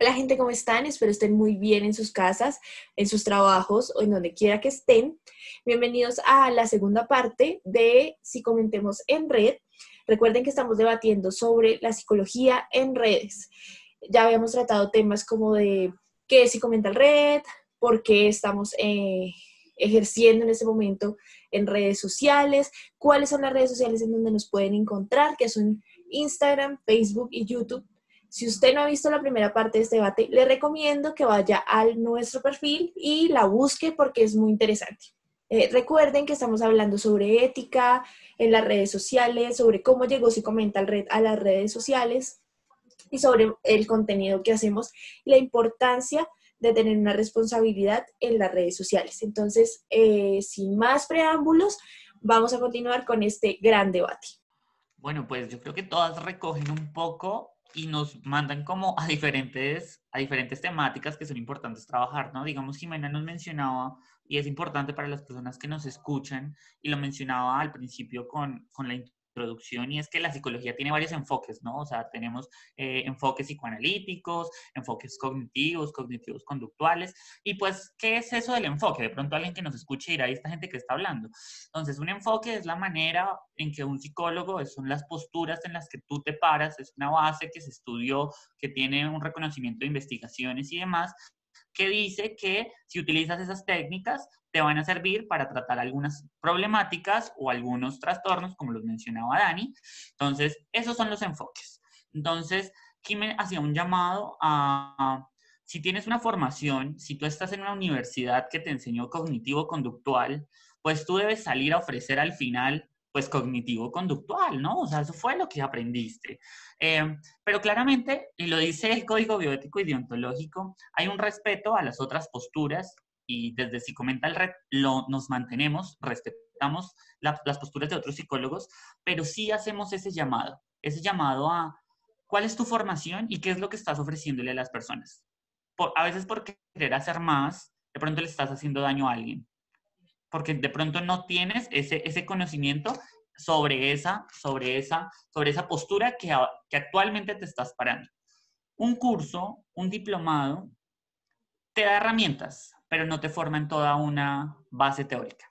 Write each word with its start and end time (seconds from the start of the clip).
Hola 0.00 0.12
gente, 0.12 0.38
¿cómo 0.38 0.50
están? 0.50 0.86
Espero 0.86 1.10
estén 1.10 1.32
muy 1.32 1.56
bien 1.56 1.84
en 1.84 1.92
sus 1.92 2.12
casas, 2.12 2.60
en 2.94 3.08
sus 3.08 3.24
trabajos 3.24 3.92
o 3.96 4.02
en 4.02 4.10
donde 4.10 4.32
quiera 4.32 4.60
que 4.60 4.68
estén. 4.68 5.18
Bienvenidos 5.66 6.20
a 6.24 6.52
la 6.52 6.68
segunda 6.68 7.08
parte 7.08 7.60
de 7.64 8.16
Si 8.22 8.40
comentemos 8.40 9.02
en 9.08 9.28
red. 9.28 9.56
Recuerden 10.06 10.44
que 10.44 10.50
estamos 10.50 10.78
debatiendo 10.78 11.32
sobre 11.32 11.80
la 11.82 11.92
psicología 11.92 12.68
en 12.70 12.94
redes. 12.94 13.50
Ya 14.08 14.24
habíamos 14.24 14.52
tratado 14.52 14.92
temas 14.92 15.26
como 15.26 15.54
de 15.54 15.92
qué 16.28 16.44
es 16.44 16.52
si 16.52 16.60
comenta 16.60 16.90
en 16.90 16.94
red, 16.94 17.42
por 17.80 18.04
qué 18.04 18.28
estamos 18.28 18.76
eh, 18.78 19.32
ejerciendo 19.74 20.44
en 20.44 20.50
este 20.50 20.64
momento 20.64 21.16
en 21.50 21.66
redes 21.66 21.98
sociales, 21.98 22.70
cuáles 22.98 23.30
son 23.30 23.42
las 23.42 23.52
redes 23.52 23.70
sociales 23.70 24.00
en 24.02 24.12
donde 24.12 24.30
nos 24.30 24.48
pueden 24.48 24.74
encontrar, 24.74 25.36
que 25.36 25.48
son 25.48 25.82
Instagram, 26.08 26.78
Facebook 26.86 27.30
y 27.32 27.46
YouTube 27.46 27.84
si 28.28 28.46
usted 28.46 28.74
no 28.74 28.82
ha 28.82 28.86
visto 28.86 29.10
la 29.10 29.20
primera 29.20 29.52
parte 29.52 29.78
de 29.78 29.84
este 29.84 29.96
debate, 29.96 30.28
le 30.30 30.44
recomiendo 30.44 31.14
que 31.14 31.24
vaya 31.24 31.64
a 31.66 31.84
nuestro 31.96 32.42
perfil 32.42 32.92
y 32.94 33.28
la 33.28 33.46
busque 33.46 33.92
porque 33.92 34.22
es 34.22 34.34
muy 34.34 34.50
interesante. 34.50 35.06
Eh, 35.50 35.70
recuerden 35.72 36.26
que 36.26 36.34
estamos 36.34 36.60
hablando 36.60 36.98
sobre 36.98 37.42
ética 37.44 38.04
en 38.36 38.52
las 38.52 38.64
redes 38.64 38.90
sociales, 38.90 39.56
sobre 39.56 39.82
cómo 39.82 40.04
llegó 40.04 40.30
si 40.30 40.42
comenta 40.42 40.82
red 40.82 41.06
a 41.08 41.22
las 41.22 41.38
redes 41.38 41.72
sociales 41.72 42.42
y 43.10 43.18
sobre 43.18 43.54
el 43.62 43.86
contenido 43.86 44.42
que 44.42 44.52
hacemos 44.52 44.92
y 45.24 45.30
la 45.30 45.38
importancia 45.38 46.28
de 46.58 46.74
tener 46.74 46.98
una 46.98 47.14
responsabilidad 47.14 48.04
en 48.20 48.38
las 48.38 48.52
redes 48.52 48.76
sociales. 48.76 49.22
Entonces, 49.22 49.86
eh, 49.88 50.42
sin 50.42 50.76
más 50.76 51.06
preámbulos, 51.06 51.78
vamos 52.20 52.52
a 52.52 52.60
continuar 52.60 53.06
con 53.06 53.22
este 53.22 53.58
gran 53.62 53.90
debate. 53.90 54.28
Bueno, 54.96 55.26
pues 55.26 55.48
yo 55.48 55.60
creo 55.60 55.72
que 55.72 55.84
todas 55.84 56.22
recogen 56.22 56.70
un 56.70 56.92
poco 56.92 57.57
y 57.74 57.86
nos 57.86 58.24
mandan 58.24 58.64
como 58.64 58.94
a 58.98 59.06
diferentes, 59.06 60.04
a 60.12 60.18
diferentes 60.18 60.60
temáticas 60.60 61.16
que 61.16 61.26
son 61.26 61.36
importantes 61.36 61.86
trabajar, 61.86 62.32
¿no? 62.32 62.44
Digamos, 62.44 62.76
Jimena 62.76 63.08
nos 63.08 63.22
mencionaba, 63.22 63.96
y 64.24 64.38
es 64.38 64.46
importante 64.46 64.94
para 64.94 65.08
las 65.08 65.22
personas 65.22 65.58
que 65.58 65.68
nos 65.68 65.86
escuchan, 65.86 66.56
y 66.80 66.88
lo 66.88 66.96
mencionaba 66.96 67.60
al 67.60 67.72
principio 67.72 68.26
con, 68.26 68.68
con 68.72 68.88
la 68.88 68.94
introducción 69.38 69.92
y 69.92 69.98
es 69.98 70.08
que 70.08 70.20
la 70.20 70.32
psicología 70.32 70.74
tiene 70.74 70.90
varios 70.90 71.12
enfoques, 71.12 71.62
¿no? 71.62 71.78
O 71.78 71.86
sea, 71.86 72.08
tenemos 72.10 72.48
eh, 72.76 73.02
enfoques 73.06 73.46
psicoanalíticos, 73.46 74.50
enfoques 74.74 75.16
cognitivos, 75.18 75.92
cognitivos 75.92 76.44
conductuales, 76.44 77.14
y 77.44 77.54
pues, 77.54 77.94
¿qué 77.98 78.16
es 78.16 78.32
eso 78.32 78.52
del 78.52 78.64
enfoque? 78.64 79.04
De 79.04 79.10
pronto 79.10 79.36
alguien 79.36 79.54
que 79.54 79.62
nos 79.62 79.74
escuche 79.74 80.12
dirá, 80.12 80.28
¿y 80.28 80.32
esta 80.32 80.50
gente 80.50 80.68
que 80.68 80.76
está 80.76 80.94
hablando? 80.94 81.28
Entonces, 81.66 81.98
un 81.98 82.08
enfoque 82.08 82.54
es 82.54 82.66
la 82.66 82.76
manera 82.76 83.38
en 83.56 83.72
que 83.72 83.84
un 83.84 83.98
psicólogo, 83.98 84.64
son 84.66 84.88
las 84.88 85.04
posturas 85.04 85.60
en 85.64 85.72
las 85.72 85.88
que 85.88 85.98
tú 86.06 86.22
te 86.22 86.32
paras, 86.32 86.78
es 86.78 86.92
una 86.96 87.10
base 87.10 87.50
que 87.52 87.60
se 87.60 87.70
estudió, 87.70 88.32
que 88.58 88.68
tiene 88.68 89.08
un 89.08 89.20
reconocimiento 89.20 89.80
de 89.80 89.86
investigaciones 89.86 90.72
y 90.72 90.78
demás, 90.78 91.14
que 91.78 91.88
dice 91.88 92.34
que 92.36 92.72
si 92.88 92.98
utilizas 92.98 93.40
esas 93.40 93.64
técnicas, 93.64 94.28
te 94.50 94.60
van 94.60 94.78
a 94.78 94.84
servir 94.84 95.28
para 95.28 95.48
tratar 95.48 95.78
algunas 95.78 96.26
problemáticas 96.40 97.32
o 97.38 97.50
algunos 97.50 98.00
trastornos, 98.00 98.56
como 98.56 98.72
los 98.72 98.84
mencionaba 98.84 99.38
Dani. 99.38 99.72
Entonces, 100.10 100.58
esos 100.72 100.96
son 100.96 101.08
los 101.08 101.22
enfoques. 101.22 101.80
Entonces, 102.12 102.72
me 103.16 103.34
hacía 103.38 103.60
un 103.60 103.74
llamado 103.74 104.36
a, 104.40 105.28
si 105.64 105.80
tienes 105.80 106.06
una 106.06 106.18
formación, 106.18 106.98
si 106.98 107.16
tú 107.16 107.26
estás 107.26 107.52
en 107.52 107.60
una 107.60 107.72
universidad 107.72 108.48
que 108.50 108.60
te 108.60 108.70
enseñó 108.70 109.08
cognitivo-conductual, 109.08 110.46
pues 110.82 111.06
tú 111.06 111.16
debes 111.16 111.44
salir 111.44 111.72
a 111.72 111.78
ofrecer 111.78 112.18
al 112.18 112.32
final 112.32 112.90
pues 113.12 113.28
cognitivo-conductual, 113.28 114.60
¿no? 114.60 114.80
O 114.80 114.86
sea, 114.86 115.00
eso 115.00 115.12
fue 115.12 115.36
lo 115.36 115.48
que 115.48 115.62
aprendiste. 115.62 116.38
Eh, 116.78 117.16
pero 117.44 117.60
claramente, 117.60 118.28
y 118.36 118.46
lo 118.46 118.58
dice 118.58 118.92
el 118.92 119.04
Código 119.04 119.38
Bioético 119.38 119.80
y 119.80 119.84
Deontológico, 119.84 120.76
hay 120.92 121.08
un 121.08 121.18
respeto 121.18 121.74
a 121.74 121.82
las 121.82 122.00
otras 122.00 122.28
posturas 122.28 122.94
y 123.26 123.54
desde 123.54 123.80
Psicomental 123.80 124.34
Red 124.34 124.50
lo, 124.70 125.06
nos 125.08 125.28
mantenemos, 125.30 125.98
respetamos 126.00 126.94
las 127.20 127.58
posturas 127.58 127.90
de 127.90 127.96
otros 127.96 128.16
psicólogos, 128.16 128.68
pero 129.04 129.24
sí 129.24 129.50
hacemos 129.50 129.92
ese 129.92 130.10
llamado, 130.10 130.60
ese 130.82 131.00
llamado 131.00 131.50
a 131.50 131.80
cuál 132.26 132.44
es 132.44 132.56
tu 132.56 132.64
formación 132.64 133.26
y 133.28 133.40
qué 133.40 133.50
es 133.50 133.58
lo 133.58 133.68
que 133.68 133.76
estás 133.76 133.98
ofreciéndole 133.98 134.52
a 134.52 134.54
las 134.54 134.70
personas. 134.70 135.24
Por, 135.76 135.92
a 135.96 136.04
veces 136.04 136.26
por 136.26 136.44
querer 136.44 136.94
hacer 136.94 137.20
más, 137.20 137.72
de 137.94 138.00
pronto 138.00 138.20
le 138.20 138.28
estás 138.28 138.50
haciendo 138.50 138.80
daño 138.80 139.08
a 139.08 139.12
alguien, 139.12 139.46
porque 140.30 140.54
de 140.54 140.68
pronto 140.68 141.00
no 141.00 141.24
tienes 141.26 141.68
ese, 141.70 142.02
ese 142.04 142.26
conocimiento 142.26 142.98
sobre 143.36 143.92
esa, 143.92 144.26
sobre 144.32 144.78
esa, 144.78 145.10
sobre 145.32 145.50
esa 145.50 145.68
postura 145.68 146.16
que, 146.18 146.36
que 146.68 146.76
actualmente 146.76 147.34
te 147.34 147.44
estás 147.44 147.74
parando. 147.74 148.08
Un 148.76 148.96
curso, 148.96 149.64
un 149.74 149.90
diplomado, 149.90 150.68
te 151.72 151.84
da 151.84 151.98
herramientas, 151.98 152.74
pero 152.88 153.06
no 153.06 153.20
te 153.20 153.28
forma 153.28 153.58
en 153.58 153.68
toda 153.68 153.94
una 153.94 154.56
base 154.70 155.04
teórica, 155.04 155.46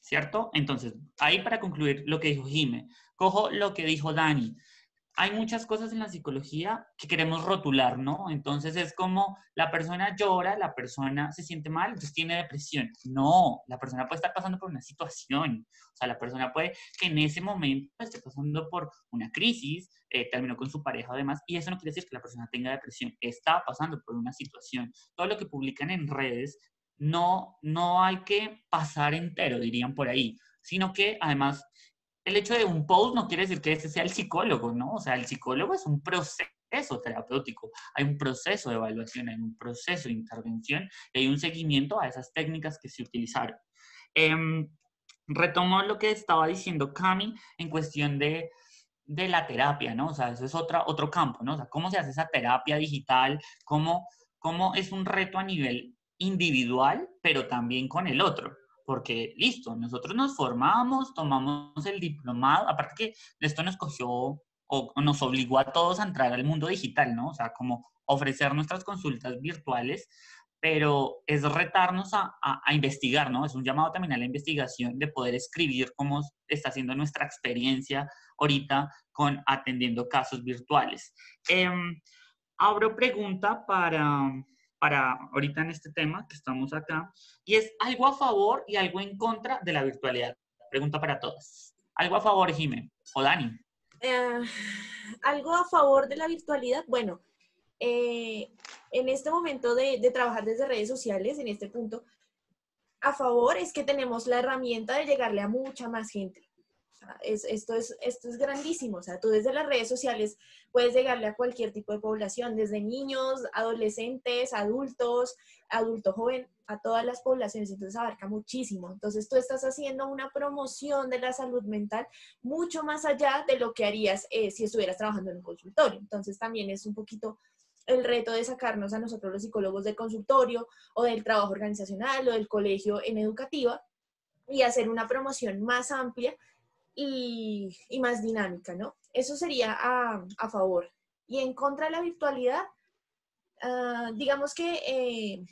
¿cierto? 0.00 0.50
Entonces, 0.52 0.94
ahí 1.18 1.42
para 1.42 1.58
concluir 1.58 2.04
lo 2.06 2.20
que 2.20 2.28
dijo 2.28 2.44
Jime, 2.44 2.88
cojo 3.16 3.50
lo 3.50 3.74
que 3.74 3.84
dijo 3.84 4.12
Dani. 4.12 4.56
Hay 5.14 5.32
muchas 5.32 5.66
cosas 5.66 5.92
en 5.92 5.98
la 5.98 6.08
psicología 6.08 6.86
que 6.96 7.06
queremos 7.06 7.44
rotular, 7.44 7.98
¿no? 7.98 8.30
Entonces 8.30 8.76
es 8.76 8.94
como 8.94 9.36
la 9.54 9.70
persona 9.70 10.16
llora, 10.16 10.56
la 10.56 10.74
persona 10.74 11.30
se 11.32 11.42
siente 11.42 11.68
mal, 11.68 11.88
entonces 11.88 12.14
tiene 12.14 12.36
depresión. 12.36 12.90
No, 13.04 13.60
la 13.66 13.78
persona 13.78 14.08
puede 14.08 14.16
estar 14.16 14.32
pasando 14.32 14.58
por 14.58 14.70
una 14.70 14.80
situación. 14.80 15.66
O 15.70 15.96
sea, 15.96 16.08
la 16.08 16.18
persona 16.18 16.52
puede 16.52 16.72
que 16.98 17.08
en 17.08 17.18
ese 17.18 17.42
momento 17.42 17.92
esté 17.98 18.20
pasando 18.20 18.68
por 18.70 18.90
una 19.10 19.30
crisis, 19.30 19.90
eh, 20.08 20.30
terminó 20.30 20.56
con 20.56 20.70
su 20.70 20.82
pareja 20.82 21.10
además, 21.12 21.40
y 21.46 21.56
eso 21.56 21.70
no 21.70 21.76
quiere 21.76 21.90
decir 21.90 22.08
que 22.08 22.16
la 22.16 22.22
persona 22.22 22.48
tenga 22.50 22.70
depresión, 22.70 23.14
está 23.20 23.62
pasando 23.66 24.00
por 24.04 24.16
una 24.16 24.32
situación. 24.32 24.92
Todo 25.14 25.26
lo 25.26 25.36
que 25.36 25.46
publican 25.46 25.90
en 25.90 26.08
redes 26.08 26.58
no, 26.96 27.58
no 27.62 28.02
hay 28.02 28.22
que 28.24 28.64
pasar 28.70 29.12
entero, 29.12 29.58
dirían 29.58 29.94
por 29.94 30.08
ahí, 30.08 30.38
sino 30.62 30.92
que 30.92 31.18
además 31.20 31.64
el 32.24 32.36
hecho 32.36 32.54
de 32.54 32.64
un 32.64 32.86
post 32.86 33.14
no 33.14 33.26
quiere 33.26 33.42
decir 33.42 33.60
que 33.60 33.72
ese 33.72 33.88
sea 33.88 34.02
el 34.02 34.10
psicólogo, 34.10 34.72
¿no? 34.72 34.94
O 34.94 34.98
sea, 34.98 35.14
el 35.14 35.26
psicólogo 35.26 35.74
es 35.74 35.86
un 35.86 36.02
proceso 36.02 37.00
terapéutico, 37.02 37.70
hay 37.94 38.04
un 38.04 38.16
proceso 38.16 38.70
de 38.70 38.76
evaluación, 38.76 39.28
hay 39.28 39.36
un 39.36 39.56
proceso 39.56 40.08
de 40.08 40.14
intervención 40.14 40.88
y 41.12 41.20
hay 41.20 41.26
un 41.26 41.38
seguimiento 41.38 42.00
a 42.00 42.08
esas 42.08 42.32
técnicas 42.32 42.78
que 42.80 42.88
se 42.88 43.02
utilizaron. 43.02 43.56
Em, 44.14 44.68
retomo 45.26 45.82
lo 45.82 45.98
que 45.98 46.10
estaba 46.10 46.46
diciendo 46.46 46.92
Cami 46.92 47.34
en 47.58 47.70
cuestión 47.70 48.18
de, 48.18 48.50
de, 49.04 49.28
la 49.28 49.46
terapia, 49.46 49.94
¿no? 49.94 50.08
O 50.08 50.14
sea, 50.14 50.30
eso 50.30 50.44
es 50.44 50.54
otra, 50.54 50.84
otro 50.86 51.10
campo, 51.10 51.40
¿no? 51.42 51.54
O 51.54 51.56
sea, 51.56 51.66
cómo 51.68 51.90
se 51.90 51.98
hace 51.98 52.10
esa 52.10 52.28
terapia 52.28 52.76
digital, 52.76 53.40
cómo, 53.64 54.06
cómo 54.38 54.74
es 54.74 54.92
un 54.92 55.04
reto 55.04 55.38
a 55.38 55.44
nivel 55.44 55.96
individual, 56.18 57.08
pero 57.20 57.48
también 57.48 57.88
con 57.88 58.06
el 58.06 58.20
otro. 58.20 58.56
Porque, 58.84 59.34
listo, 59.36 59.76
nosotros 59.76 60.14
nos 60.14 60.36
formamos, 60.36 61.14
tomamos 61.14 61.86
el 61.86 62.00
diplomado, 62.00 62.68
aparte 62.68 62.94
que 62.96 63.14
esto 63.40 63.62
nos 63.62 63.76
cogió 63.76 64.08
o 64.74 64.92
nos 65.02 65.20
obligó 65.20 65.58
a 65.58 65.70
todos 65.72 66.00
a 66.00 66.04
entrar 66.04 66.32
al 66.32 66.44
mundo 66.44 66.66
digital, 66.66 67.14
¿no? 67.14 67.28
O 67.28 67.34
sea, 67.34 67.52
como 67.52 67.86
ofrecer 68.06 68.54
nuestras 68.54 68.84
consultas 68.84 69.38
virtuales, 69.40 70.08
pero 70.62 71.24
es 71.26 71.42
retarnos 71.42 72.14
a, 72.14 72.36
a, 72.40 72.72
investigar, 72.72 73.32
¿no? 73.32 73.44
Es 73.44 73.56
un 73.56 73.64
llamado 73.64 73.90
también 73.90 74.12
a 74.12 74.16
la 74.16 74.26
investigación 74.26 74.96
de 74.96 75.08
poder 75.08 75.34
escribir 75.34 75.92
cómo 75.96 76.20
está 76.46 76.70
siendo 76.70 76.94
nuestra 76.94 77.26
experiencia 77.26 78.08
ahorita 78.38 78.88
con 79.10 79.42
atendiendo 79.46 80.08
casos 80.08 80.44
virtuales. 80.44 81.12
Em, 81.48 82.00
abro 82.58 82.94
pregunta 82.94 83.66
para, 83.66 84.30
para 84.82 85.16
ahorita 85.32 85.60
en 85.60 85.70
este 85.70 85.92
tema 85.92 86.26
que 86.28 86.34
estamos 86.34 86.72
acá, 86.72 87.14
y 87.44 87.54
es 87.54 87.72
algo 87.78 88.04
a 88.04 88.18
favor 88.18 88.64
y 88.66 88.74
algo 88.74 89.00
en 89.00 89.16
contra 89.16 89.60
de 89.62 89.72
la 89.72 89.84
virtualidad. 89.84 90.36
Pregunta 90.72 91.00
para 91.00 91.20
todas. 91.20 91.76
¿Algo 91.94 92.16
a 92.16 92.20
favor, 92.20 92.52
Jimé? 92.52 92.90
¿O 93.14 93.22
Dani? 93.22 93.56
Eh, 94.00 94.40
algo 95.22 95.54
a 95.54 95.64
favor 95.66 96.08
de 96.08 96.16
la 96.16 96.26
virtualidad, 96.26 96.84
bueno, 96.88 97.22
eh, 97.78 98.50
en 98.90 99.08
este 99.08 99.30
momento 99.30 99.76
de, 99.76 100.00
de 100.00 100.10
trabajar 100.10 100.44
desde 100.44 100.66
redes 100.66 100.88
sociales, 100.88 101.38
en 101.38 101.46
este 101.46 101.68
punto, 101.68 102.02
a 103.02 103.12
favor 103.12 103.56
es 103.58 103.72
que 103.72 103.84
tenemos 103.84 104.26
la 104.26 104.40
herramienta 104.40 104.96
de 104.96 105.06
llegarle 105.06 105.42
a 105.42 105.48
mucha 105.48 105.88
más 105.88 106.10
gente 106.10 106.50
esto, 107.22 107.74
es, 107.74 107.96
esto 108.00 108.28
es 108.28 108.38
grandísimo. 108.38 108.98
O 108.98 109.02
sea, 109.02 109.20
tú 109.20 109.28
desde 109.28 109.52
las 109.52 109.66
redes 109.66 109.88
sociales 109.88 110.36
puedes 110.70 110.94
llegarle 110.94 111.26
a 111.26 111.34
cualquier 111.34 111.72
tipo 111.72 111.92
de 111.92 112.00
población, 112.00 112.56
desde 112.56 112.80
niños, 112.80 113.42
adolescentes, 113.52 114.52
adultos, 114.52 115.36
adulto 115.68 116.12
joven, 116.12 116.48
a 116.66 116.80
todas 116.80 117.04
las 117.04 117.20
poblaciones. 117.22 117.70
Entonces 117.70 117.98
abarca 117.98 118.26
muchísimo. 118.28 118.90
Entonces 118.90 119.28
tú 119.28 119.36
estás 119.36 119.62
haciendo 119.62 120.08
una 120.08 120.30
promoción 120.30 121.10
de 121.10 121.18
la 121.18 121.32
salud 121.32 121.62
mental 121.64 122.06
mucho 122.42 122.82
más 122.82 123.04
allá 123.04 123.44
de 123.46 123.58
lo 123.58 123.72
que 123.72 123.84
harías 123.84 124.26
eh, 124.30 124.50
si 124.50 124.64
estuvieras 124.64 124.98
trabajando 124.98 125.30
en 125.30 125.38
un 125.38 125.42
consultorio. 125.42 125.98
Entonces 125.98 126.38
también 126.38 126.70
es 126.70 126.86
un 126.86 126.94
poquito 126.94 127.38
el 127.86 128.04
reto 128.04 128.32
de 128.32 128.44
sacarnos 128.44 128.92
a 128.92 128.98
nosotros 128.98 129.32
los 129.32 129.42
psicólogos 129.42 129.84
del 129.84 129.96
consultorio 129.96 130.68
o 130.94 131.02
del 131.02 131.24
trabajo 131.24 131.52
organizacional 131.52 132.28
o 132.28 132.32
del 132.32 132.48
colegio 132.48 133.00
en 133.04 133.18
educativa 133.18 133.82
y 134.46 134.62
hacer 134.62 134.88
una 134.88 135.06
promoción 135.06 135.62
más 135.62 135.90
amplia 135.90 136.36
y, 136.94 137.76
más 138.00 138.22
dinámica, 138.22 138.74
¿no? 138.74 138.96
Eso 139.12 139.36
sería 139.36 139.76
a, 139.78 140.50
favor. 140.50 140.90
Y 141.26 141.38
en 141.38 141.54
contra 141.54 141.86
de 141.86 141.92
la 141.92 142.00
virtualidad, 142.00 142.62
ah, 143.62 144.10
digamos 144.14 144.54
que, 144.54 144.80
eh, 144.86 145.44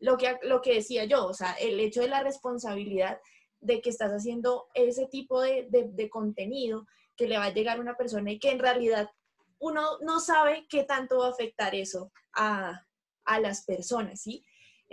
lo 0.00 0.16
que 0.16 0.36
lo 0.42 0.60
que 0.60 0.74
decía 0.74 1.04
yo, 1.04 1.26
o 1.26 1.34
sea, 1.34 1.52
el 1.54 1.78
hecho 1.78 2.00
de 2.00 2.08
la 2.08 2.22
responsabilidad 2.22 3.20
de 3.60 3.80
que 3.80 3.90
estás 3.90 4.10
haciendo 4.10 4.66
ese 4.74 5.06
tipo 5.06 5.40
de, 5.40 5.68
de 5.70 6.10
contenido 6.10 6.86
que 7.16 7.28
le 7.28 7.38
va 7.38 7.44
a 7.44 7.52
llegar 7.52 7.78
a 7.78 7.80
una 7.80 7.96
persona 7.96 8.32
y 8.32 8.40
que 8.40 8.50
en 8.50 8.58
realidad 8.58 9.08
uno 9.60 9.98
no 10.00 10.18
sabe 10.18 10.66
qué 10.68 10.82
tanto 10.82 11.18
va 11.18 11.28
a 11.28 11.30
afectar 11.30 11.74
eso 11.76 12.10
a, 12.34 12.84
a 13.24 13.40
las 13.40 13.64
personas, 13.64 14.20
¿sí? 14.20 14.44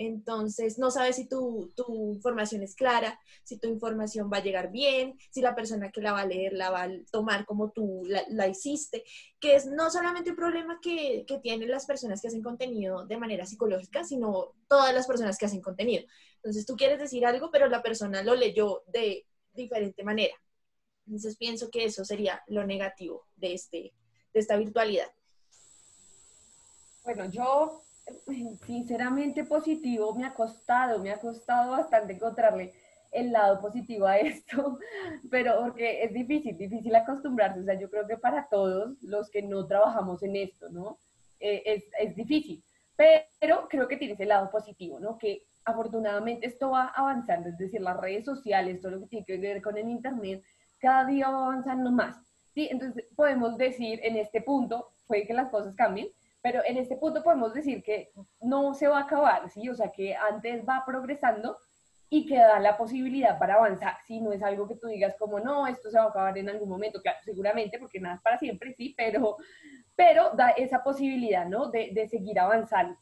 Entonces, 0.01 0.79
no 0.79 0.91
sabes 0.91 1.17
si 1.17 1.27
tu, 1.27 1.73
tu, 1.75 2.13
información 2.13 2.63
es 2.63 2.73
clara, 2.73 3.19
si 3.43 3.59
tu 3.59 3.67
información 3.67 4.29
va 4.31 4.37
a 4.37 4.41
llegar 4.41 4.71
bien, 4.71 5.19
si 5.29 5.41
la 5.41 5.55
persona 5.55 5.91
que 5.91 5.99
la 5.99 6.13
va 6.13 6.21
a 6.21 6.25
leer 6.25 6.53
la 6.53 6.69
va 6.69 6.83
a 6.83 6.89
tomar 7.11 7.45
como 7.45 7.71
tú 7.71 8.03
la, 8.05 8.47
hiciste, 8.47 9.03
que 9.41 9.55
es 9.55 9.65
no 9.65 9.91
solamente 9.91 10.29
un 10.29 10.37
problema 10.37 10.79
que, 10.81 11.25
que, 11.27 11.39
tienen 11.39 11.69
las 11.69 11.85
personas 11.85 12.21
que 12.21 12.29
hacen 12.29 12.41
contenido 12.41 13.05
de 13.07 13.17
manera 13.17 13.45
psicológica, 13.45 14.05
sino 14.05 14.53
todas 14.69 14.93
las 14.93 15.05
personas 15.05 15.37
que 15.37 15.47
hacen 15.47 15.59
contenido. 15.59 16.05
Entonces, 16.35 16.65
tú 16.65 16.77
quieres 16.77 16.97
decir 16.97 17.25
algo, 17.25 17.51
pero 17.51 17.67
la 17.67 17.83
persona 17.83 18.23
lo 18.23 18.35
leyó 18.35 18.83
de 18.87 19.27
diferente 19.51 20.05
manera. 20.05 20.35
Entonces, 21.07 21.35
pienso 21.35 21.69
que 21.69 21.83
eso 21.83 22.05
sería 22.05 22.41
lo 22.47 22.65
negativo 22.65 23.27
de, 23.35 23.53
este, 23.53 23.93
de 24.33 24.39
esta 24.39 24.55
virtualidad. 24.55 25.11
Bueno, 27.03 27.29
yo 27.29 27.83
sinceramente 28.65 29.43
positivo 29.43 30.13
me 30.15 30.25
ha 30.25 30.33
costado, 30.33 30.99
me 30.99 31.11
ha 31.11 31.19
costado 31.19 31.71
bastante 31.71 32.13
encontrarle 32.13 32.73
el 33.11 33.31
lado 33.31 33.59
positivo 33.59 34.05
a 34.05 34.17
esto, 34.17 34.79
pero 35.31 35.59
porque 35.61 36.03
es 36.03 36.13
difícil, 36.13 36.57
difícil 36.57 36.95
acostumbrarse, 36.95 37.59
o 37.59 37.63
sea, 37.63 37.79
yo 37.79 37.89
creo 37.89 38.07
que 38.07 38.17
para 38.17 38.47
todos 38.47 39.01
los 39.01 39.29
que 39.29 39.41
no 39.41 39.65
trabajamos 39.65 40.21
en 40.23 40.35
esto, 40.35 40.69
¿no? 40.69 40.97
Eh, 41.39 41.63
es, 41.65 41.83
es, 41.99 42.15
difícil, 42.15 42.63
pero 42.95 43.67
creo 43.69 43.87
que 43.87 43.97
tiene 43.97 44.13
ese 44.13 44.25
lado 44.25 44.51
positivo, 44.51 44.99
¿no? 44.99 45.17
Que 45.17 45.45
afortunadamente 45.63 46.47
esto 46.47 46.71
va 46.71 46.87
avanzando, 46.87 47.49
es 47.49 47.57
decir, 47.57 47.81
las 47.81 47.97
redes 47.97 48.25
sociales, 48.25 48.81
todo 48.81 48.91
lo 48.91 48.99
que 49.01 49.07
tiene 49.07 49.25
que 49.25 49.37
ver 49.37 49.61
con 49.61 49.77
el 49.77 49.89
Internet, 49.89 50.43
cada 50.79 51.05
día 51.05 51.29
va 51.29 51.45
avanzando 51.45 51.91
más, 51.91 52.17
¿sí? 52.53 52.67
Entonces 52.69 53.05
podemos 53.15 53.57
decir 53.57 53.99
en 54.03 54.17
este 54.17 54.41
punto, 54.41 54.91
puede 55.07 55.25
que 55.25 55.33
las 55.33 55.49
cosas 55.49 55.75
cambien, 55.75 56.09
pero 56.41 56.61
en 56.65 56.77
este 56.77 56.95
punto 56.95 57.23
podemos 57.23 57.53
decir 57.53 57.83
que 57.83 58.11
no 58.41 58.73
se 58.73 58.87
va 58.87 58.99
a 58.99 59.03
acabar, 59.03 59.49
¿sí? 59.49 59.67
O 59.69 59.75
sea, 59.75 59.91
que 59.91 60.15
antes 60.15 60.63
va 60.67 60.83
progresando 60.85 61.57
y 62.09 62.25
que 62.25 62.37
da 62.37 62.59
la 62.59 62.77
posibilidad 62.77 63.37
para 63.37 63.55
avanzar, 63.55 63.97
¿sí? 64.05 64.19
No 64.19 64.31
es 64.31 64.41
algo 64.41 64.67
que 64.67 64.75
tú 64.75 64.87
digas 64.87 65.15
como, 65.19 65.39
no, 65.39 65.67
esto 65.67 65.91
se 65.91 65.97
va 65.97 66.05
a 66.05 66.09
acabar 66.09 66.37
en 66.37 66.49
algún 66.49 66.69
momento, 66.69 67.01
claro, 67.01 67.19
seguramente, 67.23 67.77
porque 67.77 67.99
nada 67.99 68.15
es 68.15 68.21
para 68.21 68.37
siempre, 68.37 68.73
sí, 68.73 68.95
pero, 68.97 69.37
pero 69.95 70.31
da 70.31 70.49
esa 70.51 70.83
posibilidad, 70.83 71.45
¿no? 71.45 71.69
De, 71.69 71.91
de 71.93 72.07
seguir 72.07 72.39
avanzando. 72.39 72.97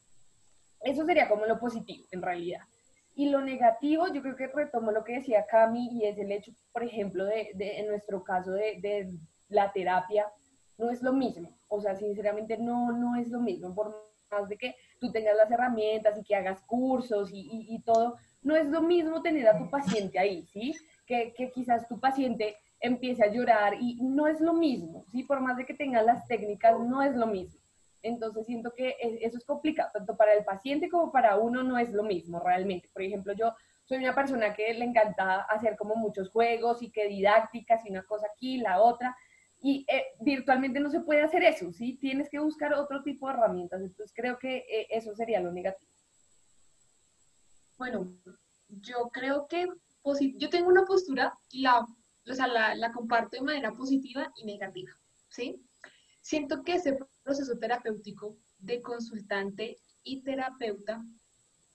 Eso 0.81 1.05
sería 1.05 1.29
como 1.29 1.45
lo 1.45 1.59
positivo, 1.59 2.05
en 2.11 2.21
realidad. 2.21 2.61
Y 3.15 3.29
lo 3.29 3.41
negativo, 3.41 4.07
yo 4.13 4.21
creo 4.21 4.35
que 4.35 4.47
retomo 4.47 4.91
lo 4.91 5.03
que 5.03 5.13
decía 5.13 5.45
Cami, 5.45 5.89
y 5.91 6.05
es 6.05 6.17
el 6.17 6.31
hecho, 6.31 6.51
por 6.71 6.83
ejemplo, 6.83 7.25
de, 7.25 7.51
de 7.55 7.79
en 7.79 7.87
nuestro 7.87 8.23
caso 8.23 8.51
de, 8.51 8.79
de 8.81 9.07
la 9.49 9.71
terapia, 9.71 10.27
no 10.77 10.89
es 10.89 11.01
lo 11.01 11.13
mismo. 11.13 11.57
O 11.67 11.81
sea, 11.81 11.95
sinceramente 11.95 12.57
no, 12.57 12.91
no 12.91 13.15
es 13.15 13.29
lo 13.29 13.39
mismo. 13.39 13.73
Por 13.73 13.95
más 14.31 14.49
de 14.49 14.57
que 14.57 14.75
tú 14.99 15.11
tengas 15.11 15.35
las 15.35 15.51
herramientas 15.51 16.17
y 16.17 16.23
que 16.23 16.35
hagas 16.35 16.61
cursos 16.63 17.29
y, 17.31 17.65
y, 17.69 17.79
todo, 17.81 18.17
no 18.41 18.55
es 18.55 18.67
lo 18.67 18.81
mismo 18.81 19.21
tener 19.21 19.47
a 19.47 19.57
tu 19.57 19.69
paciente 19.69 20.19
ahí, 20.19 20.45
¿sí? 20.47 20.75
Que, 21.05 21.33
que, 21.33 21.51
quizás 21.51 21.87
tu 21.87 21.99
paciente 21.99 22.57
empiece 22.79 23.23
a 23.23 23.31
llorar 23.31 23.75
y 23.79 23.95
no 24.01 24.27
es 24.27 24.41
lo 24.41 24.53
mismo, 24.53 25.05
¿sí? 25.11 25.23
Por 25.23 25.39
más 25.39 25.57
de 25.57 25.65
que 25.65 25.73
tengas 25.73 26.05
las 26.05 26.27
técnicas, 26.27 26.77
no 26.79 27.01
es 27.01 27.15
lo 27.15 27.27
mismo. 27.27 27.59
Entonces 28.03 28.45
siento 28.45 28.73
que 28.73 28.95
eso 28.99 29.37
es 29.37 29.45
complicado, 29.45 29.89
tanto 29.93 30.15
para 30.15 30.33
el 30.33 30.45
paciente 30.45 30.89
como 30.89 31.11
para 31.11 31.37
uno 31.37 31.63
no 31.63 31.77
es 31.77 31.91
lo 31.91 32.03
mismo 32.03 32.39
realmente. 32.39 32.89
Por 32.93 33.01
ejemplo, 33.01 33.33
yo 33.33 33.53
soy 33.85 33.97
una 33.99 34.13
persona 34.13 34.53
que 34.53 34.73
le 34.73 34.85
encanta 34.85 35.41
hacer 35.43 35.75
como 35.75 35.95
muchos 35.95 36.29
juegos 36.29 36.81
y 36.81 36.91
que 36.91 37.07
didácticas 37.07 37.85
y 37.85 37.89
una 37.89 38.03
cosa 38.03 38.27
aquí, 38.33 38.57
la 38.57 38.81
otra, 38.81 39.15
y 39.61 39.85
eh, 39.87 40.05
virtualmente 40.21 40.79
no 40.79 40.89
se 40.89 41.01
puede 41.01 41.21
hacer 41.21 41.43
eso, 41.43 41.71
¿sí? 41.71 41.97
Tienes 41.97 42.29
que 42.29 42.39
buscar 42.39 42.73
otro 42.73 43.01
tipo 43.03 43.27
de 43.27 43.33
herramientas. 43.33 43.81
Entonces 43.81 44.13
creo 44.15 44.37
que 44.37 44.57
eh, 44.57 44.87
eso 44.89 45.15
sería 45.15 45.41
lo 45.41 45.51
negativo. 45.51 45.91
Bueno, 47.77 48.11
yo 48.67 49.09
creo 49.11 49.47
que 49.47 49.67
yo 50.37 50.49
tengo 50.49 50.69
una 50.69 50.85
postura, 50.85 51.37
la, 51.51 51.81
o 51.81 52.33
sea, 52.33 52.47
la, 52.47 52.75
la 52.75 52.91
comparto 52.91 53.35
de 53.35 53.41
manera 53.41 53.73
positiva 53.73 54.31
y 54.37 54.45
negativa, 54.45 54.91
¿sí? 55.29 55.61
Siento 56.21 56.63
que 56.63 56.75
ese 56.75 56.97
proceso 57.23 57.57
terapéutico 57.57 58.37
de 58.59 58.81
consultante 58.81 59.77
y 60.03 60.23
terapeuta 60.23 61.03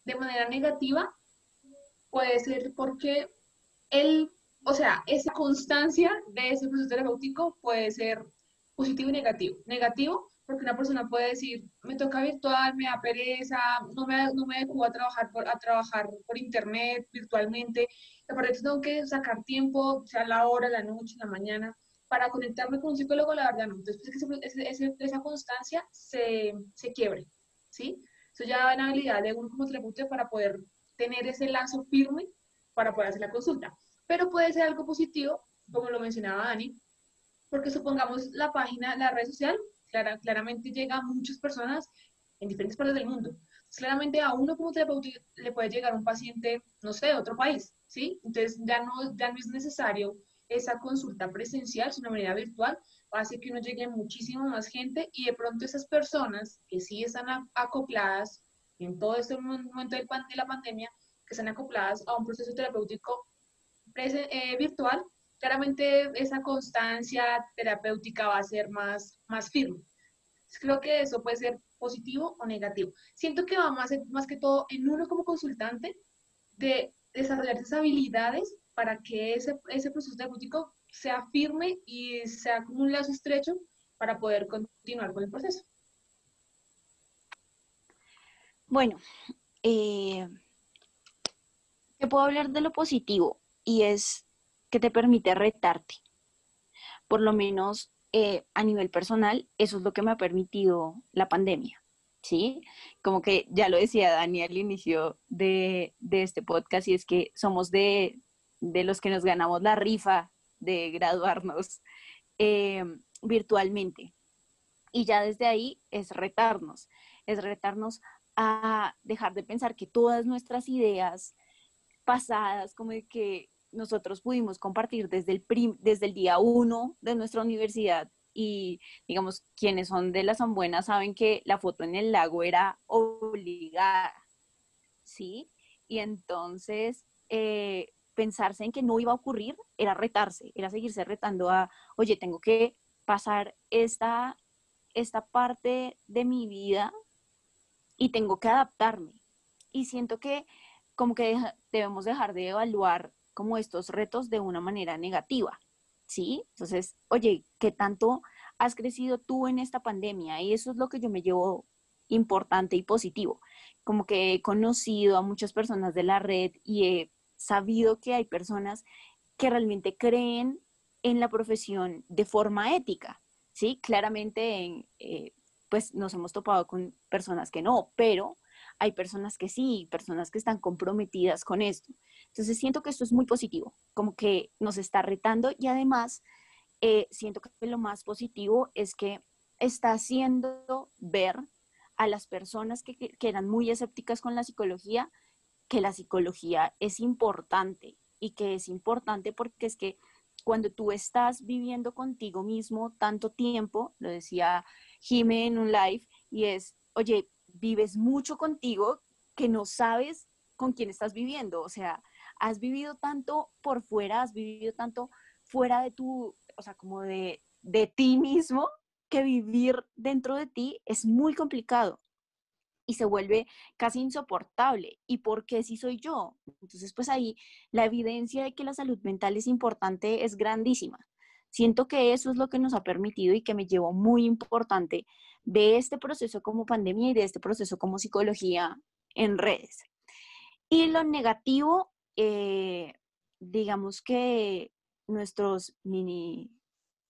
de 0.04 0.14
manera 0.14 0.48
negativa 0.48 1.14
puede 2.10 2.38
ser 2.40 2.72
porque 2.74 3.28
él 3.90 4.30
o 4.64 4.74
sea, 4.74 5.02
esa 5.06 5.32
constancia 5.32 6.12
de 6.28 6.50
ese 6.50 6.68
proceso 6.68 6.88
terapéutico 6.88 7.56
puede 7.60 7.90
ser 7.90 8.24
positivo 8.74 9.10
y 9.10 9.12
negativo. 9.12 9.58
Negativo 9.66 10.32
porque 10.46 10.64
una 10.64 10.76
persona 10.76 11.08
puede 11.08 11.28
decir, 11.28 11.64
me 11.82 11.96
toca 11.96 12.20
virtual, 12.20 12.74
me 12.74 12.84
da 12.84 13.00
pereza, 13.00 13.58
no 13.94 14.06
me, 14.06 14.26
no 14.34 14.46
me 14.46 14.58
a 14.58 14.92
trabajar, 14.92 15.30
por, 15.30 15.48
a 15.48 15.58
trabajar 15.58 16.08
por 16.26 16.36
internet, 16.36 17.08
virtualmente, 17.12 17.86
aparte 18.28 18.60
tengo 18.60 18.80
que 18.80 19.06
sacar 19.06 19.42
tiempo, 19.44 20.04
sea 20.04 20.26
la 20.26 20.48
hora, 20.48 20.68
la 20.68 20.82
noche, 20.82 21.14
la 21.18 21.26
mañana, 21.26 21.76
para 22.08 22.28
conectarme 22.28 22.80
con 22.80 22.90
un 22.90 22.96
psicólogo, 22.96 23.34
la 23.34 23.52
verdad 23.52 23.68
no. 23.68 23.76
Entonces, 23.76 24.02
que 24.02 25.04
esa 25.04 25.20
constancia 25.20 25.86
se, 25.90 26.52
se 26.74 26.92
quiebre, 26.92 27.26
¿sí? 27.70 28.02
Eso 28.34 28.44
ya 28.44 28.58
da 28.58 28.76
la 28.76 28.86
habilidad 28.86 29.22
de 29.22 29.32
uno 29.32 29.48
como 29.48 29.66
terapeuta 29.66 30.08
para 30.08 30.28
poder 30.28 30.58
tener 30.96 31.26
ese 31.26 31.48
lazo 31.48 31.84
firme 31.84 32.26
para 32.74 32.94
poder 32.94 33.10
hacer 33.10 33.20
la 33.20 33.30
consulta 33.30 33.72
pero 34.06 34.30
puede 34.30 34.52
ser 34.52 34.62
algo 34.62 34.84
positivo, 34.84 35.40
como 35.70 35.90
lo 35.90 36.00
mencionaba 36.00 36.44
Dani, 36.44 36.74
porque 37.48 37.70
supongamos 37.70 38.30
la 38.32 38.52
página, 38.52 38.96
la 38.96 39.10
red 39.10 39.26
social, 39.26 39.56
claramente 40.22 40.70
llega 40.70 40.96
a 40.96 41.02
muchas 41.02 41.38
personas 41.38 41.86
en 42.40 42.48
diferentes 42.48 42.76
partes 42.76 42.94
del 42.94 43.06
mundo. 43.06 43.36
Claramente 43.76 44.20
a 44.20 44.34
uno 44.34 44.56
como 44.56 44.72
terapeuta 44.72 45.08
le 45.36 45.52
puede 45.52 45.70
llegar 45.70 45.94
un 45.94 46.04
paciente, 46.04 46.62
no 46.82 46.92
sé, 46.92 47.06
de 47.06 47.14
otro 47.14 47.36
país, 47.36 47.74
¿sí? 47.86 48.18
Entonces 48.22 48.58
ya 48.64 48.82
no, 48.84 49.16
ya 49.16 49.30
no 49.30 49.38
es 49.38 49.46
necesario 49.46 50.16
esa 50.48 50.78
consulta 50.78 51.30
presencial, 51.30 51.92
sino 51.92 52.08
de 52.08 52.12
manera 52.12 52.34
virtual, 52.34 52.78
hace 53.12 53.38
que 53.38 53.50
uno 53.50 53.60
llegue 53.60 53.84
a 53.84 53.90
muchísimo 53.90 54.48
más 54.48 54.66
gente 54.66 55.08
y 55.12 55.26
de 55.26 55.34
pronto 55.34 55.64
esas 55.64 55.86
personas 55.86 56.60
que 56.68 56.80
sí 56.80 57.04
están 57.04 57.48
acopladas 57.54 58.42
en 58.78 58.98
todo 58.98 59.16
este 59.16 59.36
momento 59.38 59.96
de 59.96 60.06
la 60.36 60.46
pandemia, 60.46 60.90
que 61.26 61.34
están 61.34 61.48
acopladas 61.48 62.02
a 62.06 62.16
un 62.16 62.24
proceso 62.24 62.54
terapéutico 62.54 63.26
eh, 63.96 64.56
virtual, 64.58 65.02
claramente 65.38 66.10
esa 66.14 66.40
constancia 66.40 67.44
terapéutica 67.56 68.28
va 68.28 68.38
a 68.38 68.42
ser 68.42 68.70
más, 68.70 69.20
más 69.28 69.50
firme. 69.50 69.80
Creo 70.60 70.80
que 70.80 71.00
eso 71.00 71.22
puede 71.22 71.36
ser 71.36 71.60
positivo 71.78 72.36
o 72.38 72.46
negativo. 72.46 72.92
Siento 73.14 73.44
que 73.44 73.56
va 73.56 73.72
más, 73.72 73.90
más 74.08 74.26
que 74.26 74.36
todo 74.36 74.66
en 74.68 74.88
uno 74.88 75.08
como 75.08 75.24
consultante 75.24 75.96
de 76.56 76.94
desarrollar 77.12 77.56
esas 77.56 77.80
habilidades 77.80 78.54
para 78.74 78.98
que 78.98 79.34
ese, 79.34 79.58
ese 79.68 79.90
proceso 79.90 80.16
terapéutico 80.16 80.74
sea 80.90 81.26
firme 81.32 81.78
y 81.86 82.26
sea 82.26 82.64
como 82.64 82.84
un 82.84 82.92
lazo 82.92 83.12
estrecho 83.12 83.58
para 83.98 84.18
poder 84.18 84.46
continuar 84.46 85.12
con 85.12 85.24
el 85.24 85.30
proceso. 85.30 85.64
Bueno, 88.66 88.98
eh, 89.62 90.28
te 91.98 92.06
puedo 92.06 92.24
hablar 92.24 92.50
de 92.50 92.60
lo 92.60 92.72
positivo 92.72 93.41
y 93.64 93.82
es 93.82 94.26
que 94.70 94.80
te 94.80 94.90
permite 94.90 95.34
retarte. 95.34 95.96
Por 97.08 97.20
lo 97.20 97.32
menos 97.32 97.92
eh, 98.12 98.44
a 98.54 98.64
nivel 98.64 98.90
personal, 98.90 99.48
eso 99.58 99.78
es 99.78 99.82
lo 99.82 99.92
que 99.92 100.02
me 100.02 100.10
ha 100.10 100.16
permitido 100.16 101.02
la 101.12 101.28
pandemia, 101.28 101.82
¿sí? 102.22 102.60
Como 103.02 103.22
que 103.22 103.46
ya 103.50 103.68
lo 103.68 103.76
decía 103.76 104.12
Dani 104.12 104.42
al 104.42 104.56
inicio 104.56 105.18
de, 105.28 105.94
este 106.10 106.42
podcast, 106.42 106.88
y 106.88 106.94
es 106.94 107.04
que 107.04 107.32
somos 107.34 107.70
de, 107.70 108.20
los 108.60 109.00
que 109.00 109.10
nos 109.10 109.24
ganamos 109.24 109.62
la 109.62 109.76
rifa 109.76 110.30
de 110.58 110.90
graduarnos 110.90 111.82
eh, 112.38 112.84
virtualmente. 113.22 114.14
Y 114.92 115.04
ya 115.06 115.22
desde 115.22 115.46
ahí 115.46 115.80
es 115.90 116.10
retarnos, 116.10 116.88
es 117.26 117.42
retarnos 117.42 118.00
a 118.36 118.94
dejar 119.02 119.34
de 119.34 119.42
pensar 119.42 119.74
que 119.74 119.86
todas 119.86 120.26
nuestras 120.26 120.68
ideas 120.68 121.34
pasadas, 122.04 122.74
como 122.74 122.90
de 122.90 123.06
que 123.06 123.51
nosotros 123.72 124.20
pudimos 124.20 124.58
compartir 124.58 125.08
desde 125.08 125.32
el, 125.32 125.44
desde 125.80 126.06
el 126.06 126.14
día 126.14 126.38
uno 126.38 126.96
de 127.00 127.14
nuestra 127.14 127.42
universidad 127.42 128.10
y 128.34 128.80
digamos, 129.06 129.44
quienes 129.56 129.88
son 129.88 130.12
de 130.12 130.22
la 130.22 130.34
San 130.34 130.54
Buena 130.54 130.82
saben 130.82 131.14
que 131.14 131.42
la 131.44 131.58
foto 131.58 131.84
en 131.84 131.94
el 131.94 132.12
lago 132.12 132.42
era 132.42 132.80
obligada, 132.86 134.14
¿sí? 135.02 135.50
Y 135.86 135.98
entonces 135.98 137.04
eh, 137.28 137.92
pensarse 138.14 138.64
en 138.64 138.72
que 138.72 138.82
no 138.82 139.00
iba 139.00 139.12
a 139.12 139.16
ocurrir 139.16 139.56
era 139.76 139.94
retarse, 139.94 140.52
era 140.54 140.70
seguirse 140.70 141.04
retando 141.04 141.50
a, 141.50 141.70
oye, 141.96 142.16
tengo 142.16 142.40
que 142.40 142.76
pasar 143.04 143.54
esta, 143.70 144.36
esta 144.94 145.26
parte 145.26 145.98
de 146.06 146.24
mi 146.24 146.46
vida 146.46 146.92
y 147.96 148.10
tengo 148.10 148.40
que 148.40 148.48
adaptarme. 148.48 149.12
Y 149.72 149.86
siento 149.86 150.18
que 150.18 150.46
como 150.94 151.14
que 151.14 151.36
debemos 151.70 152.04
dejar 152.04 152.34
de 152.34 152.48
evaluar 152.48 153.12
como 153.34 153.58
estos 153.58 153.88
retos 153.88 154.30
de 154.30 154.40
una 154.40 154.60
manera 154.60 154.98
negativa, 154.98 155.60
¿sí? 156.06 156.44
Entonces, 156.50 156.96
oye, 157.08 157.44
¿qué 157.58 157.72
tanto 157.72 158.22
has 158.58 158.74
crecido 158.74 159.18
tú 159.18 159.46
en 159.46 159.58
esta 159.58 159.80
pandemia? 159.80 160.40
Y 160.42 160.52
eso 160.52 160.70
es 160.70 160.76
lo 160.76 160.88
que 160.88 161.00
yo 161.00 161.08
me 161.08 161.22
llevo 161.22 161.66
importante 162.08 162.76
y 162.76 162.82
positivo. 162.82 163.40
Como 163.84 164.04
que 164.04 164.34
he 164.34 164.42
conocido 164.42 165.16
a 165.16 165.22
muchas 165.22 165.52
personas 165.52 165.94
de 165.94 166.02
la 166.02 166.18
red 166.18 166.52
y 166.62 166.84
he 166.84 167.12
sabido 167.36 168.00
que 168.00 168.14
hay 168.14 168.24
personas 168.24 168.84
que 169.36 169.50
realmente 169.50 169.96
creen 169.96 170.60
en 171.02 171.18
la 171.18 171.28
profesión 171.28 172.04
de 172.08 172.24
forma 172.24 172.76
ética, 172.76 173.20
¿sí? 173.52 173.80
Claramente, 173.82 174.86
eh, 174.98 175.32
pues 175.68 175.94
nos 175.94 176.14
hemos 176.14 176.32
topado 176.32 176.66
con 176.66 176.94
personas 177.08 177.50
que 177.50 177.62
no, 177.62 177.92
pero 177.96 178.36
hay 178.78 178.92
personas 178.92 179.38
que 179.38 179.48
sí, 179.48 179.88
personas 179.90 180.30
que 180.30 180.38
están 180.38 180.58
comprometidas 180.58 181.44
con 181.44 181.62
esto. 181.62 181.92
Entonces 182.28 182.58
siento 182.58 182.82
que 182.82 182.90
esto 182.90 183.04
es 183.04 183.12
muy 183.12 183.26
positivo, 183.26 183.74
como 183.94 184.14
que 184.14 184.50
nos 184.58 184.78
está 184.78 185.02
retando 185.02 185.52
y 185.58 185.66
además 185.68 186.22
eh, 186.80 187.06
siento 187.10 187.40
que 187.40 187.66
lo 187.66 187.78
más 187.78 188.04
positivo 188.04 188.70
es 188.74 188.94
que 188.94 189.22
está 189.58 189.92
haciendo 189.92 190.90
ver 190.98 191.36
a 191.96 192.06
las 192.08 192.26
personas 192.26 192.82
que, 192.82 192.96
que 192.96 193.28
eran 193.28 193.48
muy 193.48 193.70
escépticas 193.70 194.20
con 194.20 194.34
la 194.34 194.44
psicología 194.44 195.10
que 195.72 195.80
la 195.80 195.94
psicología 195.94 196.74
es 196.80 197.00
importante 197.00 197.96
y 198.20 198.32
que 198.32 198.52
es 198.52 198.68
importante 198.68 199.32
porque 199.32 199.64
es 199.64 199.76
que 199.76 199.98
cuando 200.44 200.70
tú 200.70 200.92
estás 200.92 201.46
viviendo 201.46 201.94
contigo 201.94 202.42
mismo 202.42 202.92
tanto 202.98 203.30
tiempo, 203.30 203.94
lo 203.98 204.10
decía 204.10 204.66
Jime 205.00 205.46
en 205.46 205.56
un 205.56 205.72
live, 205.72 206.06
y 206.30 206.44
es, 206.44 206.76
oye, 206.92 207.30
vives 207.54 207.96
mucho 207.96 208.36
contigo 208.36 209.00
que 209.34 209.48
no 209.48 209.64
sabes 209.64 210.28
con 210.56 210.72
quién 210.72 210.90
estás 210.90 211.12
viviendo, 211.12 211.62
o 211.62 211.68
sea, 211.68 212.02
has 212.38 212.60
vivido 212.60 212.94
tanto 212.96 213.50
por 213.62 213.82
fuera, 213.82 214.22
has 214.22 214.32
vivido 214.32 214.72
tanto 214.72 215.10
fuera 215.42 215.82
de 215.82 215.90
tu, 215.90 216.36
o 216.56 216.62
sea, 216.62 216.74
como 216.74 217.02
de, 217.02 217.40
de 217.62 217.86
ti 217.86 218.18
mismo, 218.18 218.68
que 219.08 219.22
vivir 219.22 219.84
dentro 219.94 220.36
de 220.36 220.46
ti 220.46 220.80
es 220.86 221.04
muy 221.04 221.34
complicado 221.34 222.00
y 222.86 222.94
se 222.94 223.04
vuelve 223.04 223.46
casi 223.76 224.00
insoportable. 224.00 224.98
¿Y 225.06 225.18
por 225.18 225.44
qué 225.44 225.62
si 225.62 225.76
soy 225.76 225.98
yo? 225.98 226.36
Entonces, 226.60 226.92
pues 226.94 227.08
ahí 227.08 227.36
la 227.70 227.84
evidencia 227.84 228.42
de 228.44 228.54
que 228.54 228.64
la 228.64 228.74
salud 228.74 228.98
mental 229.02 229.36
es 229.36 229.46
importante 229.46 230.24
es 230.24 230.36
grandísima. 230.36 230.98
Siento 231.50 231.86
que 231.86 232.14
eso 232.14 232.30
es 232.30 232.38
lo 232.38 232.48
que 232.48 232.58
nos 232.58 232.72
ha 232.72 232.82
permitido 232.82 233.34
y 233.34 233.42
que 233.42 233.54
me 233.54 233.66
llevó 233.66 233.92
muy 233.92 234.24
importante 234.24 235.06
de 235.44 235.76
este 235.76 235.98
proceso 235.98 236.42
como 236.42 236.66
pandemia 236.66 237.10
y 237.10 237.14
de 237.14 237.24
este 237.24 237.40
proceso 237.40 237.78
como 237.78 237.98
psicología 237.98 238.78
en 239.14 239.38
redes. 239.38 239.82
Y 240.68 240.86
lo 240.86 241.04
negativo, 241.04 241.92
eh, 242.16 242.94
digamos 243.40 244.02
que 244.02 244.72
nuestros 245.06 245.76
mini, 245.82 246.50